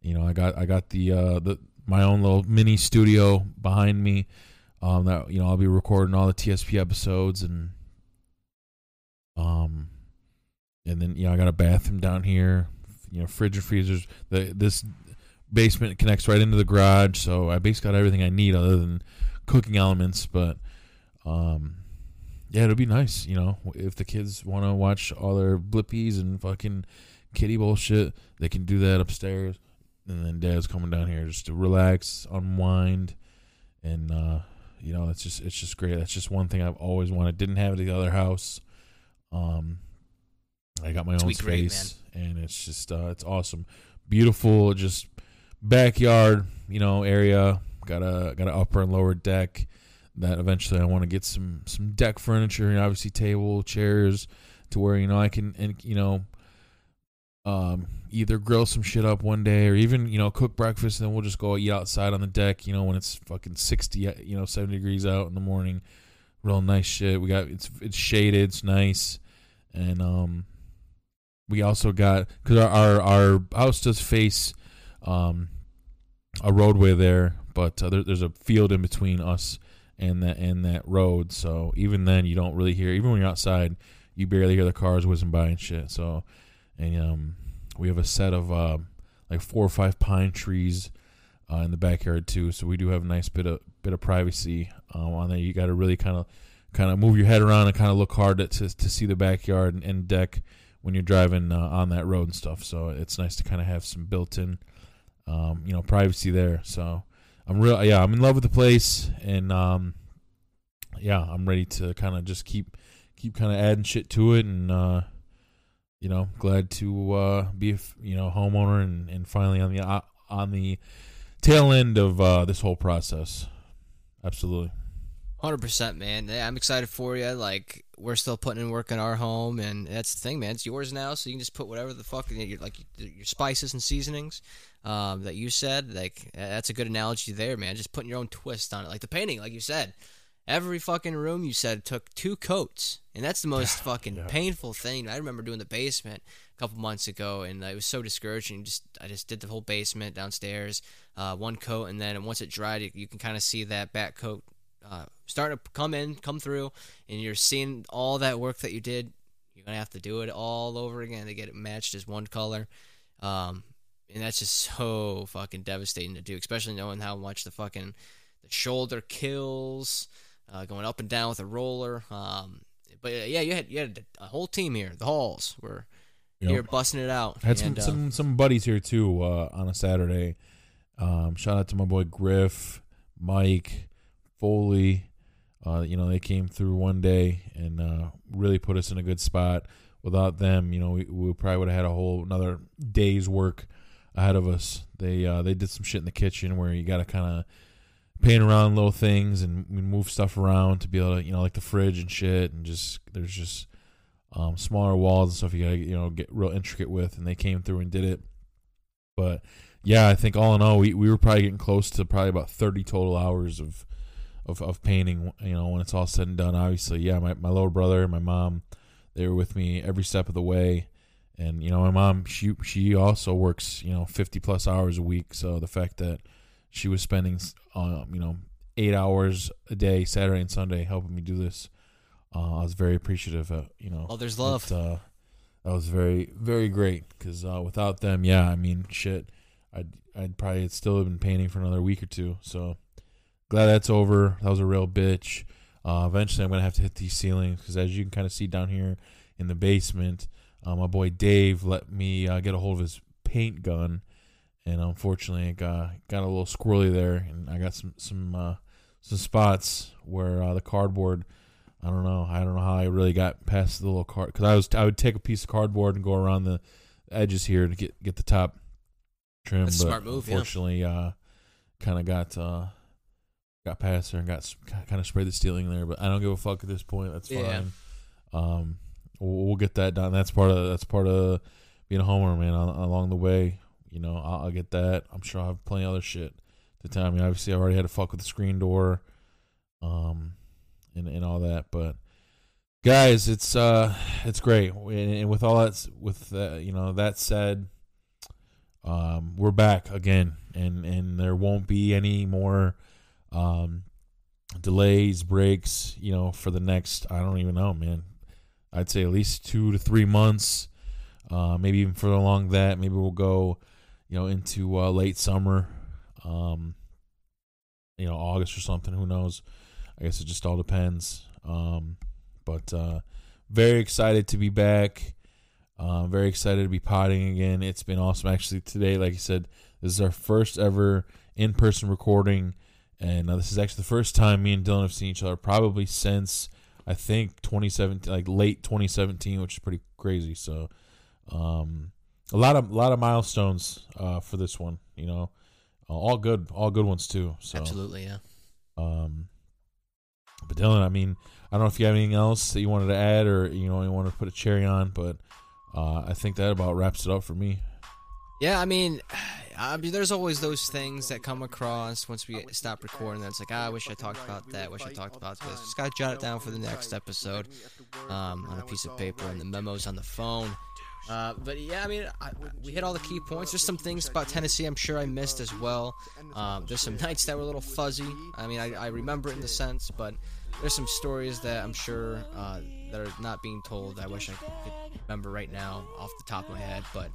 [0.00, 4.02] You know, I got I got the uh, the my own little mini studio behind
[4.02, 4.26] me.
[4.82, 7.70] Um, that you know I'll be recording all the TSP episodes and
[9.36, 9.88] um,
[10.86, 12.68] and then you know I got a bathroom down here,
[13.10, 14.06] you know fridge and freezers.
[14.30, 14.84] The this
[15.52, 19.02] basement connects right into the garage, so I basically got everything I need other than
[19.46, 20.24] cooking elements.
[20.26, 20.56] But
[21.26, 21.76] um,
[22.50, 26.20] yeah, it'll be nice, you know, if the kids want to watch all their blippies
[26.20, 26.84] and fucking
[27.32, 29.56] kitty bullshit, they can do that upstairs.
[30.08, 33.14] And then dad's coming down here just to relax, unwind,
[33.84, 34.40] and uh,
[34.80, 35.96] you know, it's just it's just great.
[35.96, 37.36] That's just one thing I've always wanted.
[37.38, 38.60] Didn't have it at the other house.
[39.30, 39.78] Um,
[40.82, 43.66] I got my own Sweet great, space, and it's just uh, it's awesome,
[44.08, 45.06] beautiful, just
[45.62, 47.60] backyard, you know, area.
[47.86, 49.68] Got a got an upper and lower deck.
[50.20, 54.28] That eventually I want to get some some deck furniture and obviously table chairs
[54.70, 56.24] to where you know I can and you know
[57.44, 61.08] um either grill some shit up one day or even you know cook breakfast and
[61.08, 63.98] then we'll just go eat outside on the deck you know when it's fucking 60
[63.98, 65.80] you know 70 degrees out in the morning.
[66.42, 67.20] Real nice shit.
[67.20, 69.18] We got it's it's shaded it's nice.
[69.72, 70.44] And um
[71.48, 74.54] we also got because our, our our house does face
[75.02, 75.48] um
[76.42, 79.58] a roadway there but uh, there, there's a field in between us
[80.00, 83.30] and that and that road so even then you don't really hear even when you're
[83.30, 83.76] outside
[84.16, 86.24] you barely hear the cars whizzing by and shit so
[86.78, 87.36] and um,
[87.76, 88.78] we have a set of uh,
[89.28, 90.90] like four or five pine trees
[91.52, 92.52] uh, in the backyard too.
[92.52, 95.38] So we do have a nice bit of bit of privacy um, on there.
[95.38, 96.26] You got to really kind of
[96.72, 99.16] kind of move your head around and kind of look hard to to see the
[99.16, 100.42] backyard and, and deck
[100.82, 102.64] when you're driving uh, on that road and stuff.
[102.64, 104.58] So it's nice to kind of have some built-in,
[105.26, 106.60] um, you know, privacy there.
[106.64, 107.02] So
[107.50, 109.94] I'm real, yeah, I'm in love with the place, and um,
[111.00, 112.76] yeah, I'm ready to kind of just keep
[113.16, 115.00] keep kind of adding shit to it and uh,
[115.98, 119.80] you know, glad to uh, be a you know homeowner and, and finally on the
[119.80, 120.78] uh, on the
[121.42, 123.48] tail end of uh, this whole process.
[124.24, 124.70] Absolutely.
[125.40, 126.28] Hundred percent, man.
[126.28, 127.30] I'm excited for you.
[127.30, 130.50] Like we're still putting in work in our home, and that's the thing, man.
[130.52, 133.72] It's yours now, so you can just put whatever the fuck your like your spices
[133.72, 134.42] and seasonings
[134.84, 135.94] um, that you said.
[135.94, 137.74] Like that's a good analogy there, man.
[137.76, 139.94] Just putting your own twist on it, like the painting, like you said.
[140.46, 144.26] Every fucking room you said took two coats, and that's the most fucking Yeah.
[144.26, 145.08] painful thing.
[145.08, 146.22] I remember doing the basement
[146.56, 148.64] a couple months ago, and it was so discouraging.
[148.64, 150.82] Just I just did the whole basement downstairs,
[151.16, 153.92] uh, one coat, and then once it dried, you, you can kind of see that
[153.92, 154.42] back coat
[154.84, 156.72] uh, starting to come in, come through,
[157.08, 159.12] and you're seeing all that work that you did.
[159.54, 162.26] You're gonna have to do it all over again to get it matched as one
[162.26, 162.68] color.
[163.20, 163.62] Um,
[164.12, 167.94] and that's just so fucking devastating to do, especially knowing how much the fucking
[168.42, 170.08] the shoulder kills,
[170.52, 172.04] uh, going up and down with a roller.
[172.10, 172.62] Um,
[173.02, 174.92] but uh, yeah, you had you had a whole team here.
[174.96, 175.86] The halls were
[176.40, 176.50] Yep.
[176.50, 177.36] here busting it out.
[177.44, 180.36] I had some, And, uh, some some buddies here too uh, on a Saturday.
[180.96, 182.80] Um, shout out to my boy Griff,
[183.18, 183.88] Mike,
[184.38, 185.09] Foley.
[185.66, 189.02] Uh, you know they came through one day and uh, really put us in a
[189.02, 189.66] good spot.
[190.02, 192.60] Without them, you know we, we probably would have had a whole another
[192.92, 193.66] day's work
[194.14, 194.84] ahead of us.
[194.98, 197.44] They uh, they did some shit in the kitchen where you got to kind of
[198.22, 201.54] paint around little things and move stuff around to be able to you know like
[201.54, 203.66] the fridge and shit and just there's just
[204.34, 207.34] um, smaller walls and stuff you gotta you know get real intricate with, and they
[207.34, 208.20] came through and did it.
[209.16, 209.42] But
[209.82, 212.50] yeah, I think all in all, we, we were probably getting close to probably about
[212.50, 213.84] thirty total hours of
[214.46, 215.32] of, of painting.
[215.40, 218.10] You know, when it's all said and done, obviously, yeah, my my little brother and
[218.10, 218.62] my mom,
[219.14, 220.88] they were with me every step of the way.
[221.38, 225.02] And you know, my mom, she she also works you know fifty plus hours a
[225.02, 225.32] week.
[225.34, 226.20] So the fact that
[226.70, 227.40] she was spending
[227.74, 228.36] um, you know
[228.76, 231.68] eight hours a day, Saturday and Sunday, helping me do this.
[232.34, 233.50] Uh, I was very appreciative.
[233.50, 234.64] Of, you know, Oh, there's love.
[234.70, 234.96] it, uh,
[235.64, 239.30] that was very very great because uh, without them, yeah, I mean, shit,
[239.72, 242.36] I'd I'd probably still have been painting for another week or two.
[242.42, 242.76] So
[243.50, 244.38] glad that's over.
[244.40, 245.44] That was a real bitch.
[245.84, 248.32] Uh, eventually, I'm gonna have to hit these ceilings because as you can kind of
[248.32, 248.96] see down here
[249.38, 250.28] in the basement,
[250.64, 254.02] uh, my boy Dave let me uh, get a hold of his paint gun,
[254.64, 258.54] and unfortunately, it got got a little squirrely there, and I got some some uh,
[259.00, 261.24] some spots where uh, the cardboard.
[261.82, 262.26] I don't know.
[262.28, 264.84] I don't know how I really got past the little card because I was I
[264.84, 266.60] would take a piece of cardboard and go around the
[267.10, 268.58] edges here to get get the top
[269.46, 269.64] trim.
[269.64, 270.34] That's a but smart move, yeah.
[270.34, 271.12] Unfortunately, uh,
[271.80, 272.66] kind of got uh,
[273.64, 274.54] got past there and got
[274.88, 275.86] kind of sprayed the ceiling there.
[275.86, 277.12] But I don't give a fuck at this point.
[277.12, 277.42] That's Yeah.
[277.62, 277.72] fine.
[278.32, 278.76] Um,
[279.18, 280.12] we'll, we'll get that done.
[280.12, 281.40] That's part of that's part of
[281.88, 282.54] being a homeowner, man.
[282.54, 283.58] Al- Along the way,
[283.90, 285.04] you know, I'll, I'll get that.
[285.12, 286.34] I'm sure I'll have plenty of other shit
[286.82, 287.04] to tell.
[287.04, 289.02] I mean, obviously, I already had to fuck with the screen door,
[289.82, 290.32] um,
[290.94, 291.66] and and all that.
[291.70, 291.96] But
[292.84, 293.94] guys, it's uh,
[294.24, 294.72] it's great.
[294.72, 297.66] And, and with all that, with uh, you know that said,
[298.84, 302.76] um, we're back again, and and there won't be any more,
[303.32, 303.84] um,
[304.60, 308.02] delays, breaks, you know, for the next, I don't even know, man.
[308.72, 310.68] I'd say at least two to three months,
[311.30, 312.78] uh, maybe even further along that.
[312.78, 313.58] Maybe we'll go,
[314.08, 315.68] you know, into uh, late summer,
[316.24, 316.74] um,
[317.98, 318.94] you know, August or something.
[318.94, 319.42] Who knows?
[320.00, 321.26] I guess it just all depends.
[321.44, 321.96] Um,
[322.44, 323.00] but uh,
[323.48, 325.14] very excited to be back.
[325.78, 327.62] Uh, very excited to be potting again.
[327.62, 328.30] It's been awesome.
[328.30, 329.48] Actually, today, like I said,
[329.80, 331.06] this is our first ever
[331.36, 332.54] in person recording.
[333.00, 335.36] And uh, this is actually the first time me and Dylan have seen each other
[335.36, 336.50] probably since
[336.86, 340.34] I think 2017, like late 2017, which is pretty crazy.
[340.34, 340.68] So,
[341.30, 341.92] um,
[342.32, 344.78] a lot of a lot of milestones uh, for this one.
[344.96, 345.30] You know,
[345.88, 347.36] uh, all good, all good ones too.
[347.40, 348.18] So Absolutely, yeah.
[348.76, 349.28] Um,
[350.46, 351.16] but Dylan, I mean,
[351.50, 353.68] I don't know if you have anything else that you wanted to add, or you
[353.68, 355.16] know, you want to put a cherry on, but
[355.74, 357.60] uh, I think that about wraps it up for me.
[358.40, 359.00] Yeah, I mean,
[359.58, 363.20] I mean, there's always those things that come across once we stop recording.
[363.20, 364.72] That's like, ah, I wish I talked about that.
[364.72, 365.60] Wish I talked about this.
[365.60, 367.46] Just gotta jot it down for the next episode
[368.08, 370.56] um, on a piece of paper and the memos on the phone.
[371.10, 372.30] Uh, but yeah, I mean, I,
[372.64, 373.52] we hit all the key points.
[373.52, 375.94] There's some things about Tennessee I'm sure I missed as well.
[376.34, 378.10] Um, there's some nights that were a little fuzzy.
[378.36, 380.14] I mean, I, I remember it in the sense, but
[380.60, 382.60] there's some stories that I'm sure uh,
[382.92, 383.98] that are not being told.
[384.00, 384.72] I wish I could
[385.08, 387.10] remember right now off the top of my head, but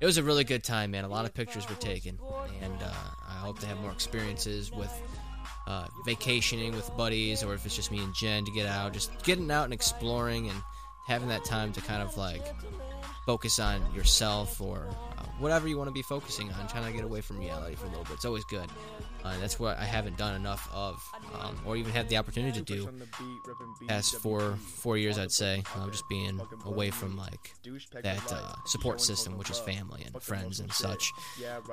[0.00, 1.04] it was a really good time, man.
[1.04, 2.18] A lot of pictures were taken,
[2.62, 2.92] and uh,
[3.28, 4.92] I hope to have more experiences with
[5.66, 9.10] uh, vacationing with buddies, or if it's just me and Jen to get out, just
[9.22, 10.58] getting out and exploring and
[11.06, 12.42] having that time to kind of like
[13.26, 14.86] focus on yourself or
[15.18, 17.86] uh, whatever you want to be focusing on, trying to get away from reality for
[17.86, 18.14] a little bit.
[18.14, 18.68] It's always good.
[19.24, 21.02] Uh, that's what I haven't done enough of,
[21.38, 22.88] um, or even had the opportunity to do.
[23.88, 27.54] Past four four years, I'd say, uh, just being away from like
[28.02, 31.12] that uh, support system, which is family and friends and such,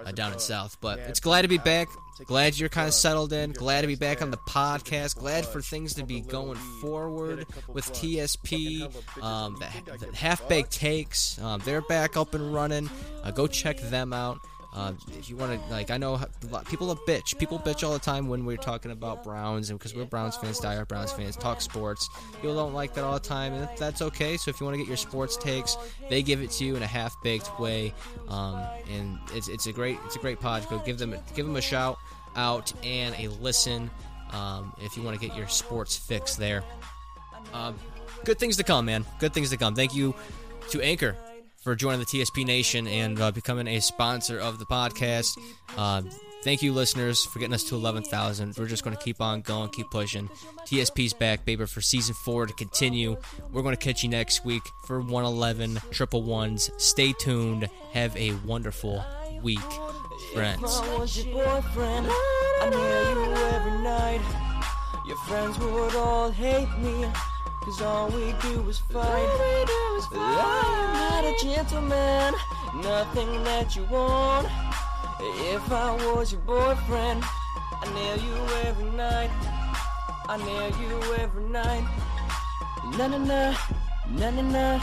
[0.06, 0.78] uh, down in South.
[0.82, 1.88] But it's glad to be back.
[2.26, 3.52] Glad you're kind of settled in.
[3.52, 5.18] Glad to be back on the podcast.
[5.18, 8.84] Glad for things to be going forward with TSP.
[9.22, 12.90] Um, the, the half baked takes, um, they're back up and running.
[13.24, 14.40] Uh, go check them out.
[14.78, 16.22] Uh, if you want to, like, I know
[16.70, 17.36] people are bitch.
[17.40, 20.60] People bitch all the time when we're talking about Browns, and because we're Browns fans,
[20.60, 22.08] die diehard Browns fans, talk sports.
[22.36, 24.38] People don't like that all the time, and that's okay.
[24.38, 25.76] So if you want to get your sports takes,
[26.12, 27.92] they give it to you in a half baked way,
[28.28, 30.64] um, and it's it's a great it's a great pod.
[30.70, 31.98] Go give them give them a shout
[32.36, 33.90] out and a listen
[34.32, 36.64] um, if you want to get your sports fix there.
[37.52, 37.80] Um,
[38.26, 39.08] good things to come, man.
[39.18, 39.74] Good things to come.
[39.74, 40.14] Thank you
[40.70, 41.16] to Anchor
[41.68, 45.38] for joining the TSP Nation and uh, becoming a sponsor of the podcast.
[45.78, 46.02] Uh,
[46.42, 48.56] thank you, listeners, for getting us to 11,000.
[48.58, 50.30] We're just going to keep on going, keep pushing.
[50.66, 53.18] TSP's back, baby, for season four to continue.
[53.52, 56.72] We're going to catch you next week for 111 triple ones.
[56.78, 57.68] Stay tuned.
[57.92, 59.04] Have a wonderful
[59.44, 59.60] week,
[60.34, 60.62] friends.
[65.06, 67.06] Your friends would all hate me,
[67.68, 69.30] cause all we do is fight.
[70.10, 72.34] But I am not a gentleman,
[72.82, 74.48] nothing that you want.
[75.20, 78.38] If I was your boyfriend, I nail you
[78.70, 79.32] every night.
[80.30, 81.86] I nail you every night.
[82.98, 83.58] Na na na,
[84.12, 84.76] na na na.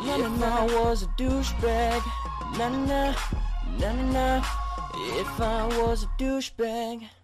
[0.00, 2.02] If I was a douchebag,
[2.58, 3.14] na na na,
[3.78, 4.44] na na na.
[5.20, 7.08] If I was a douchebag.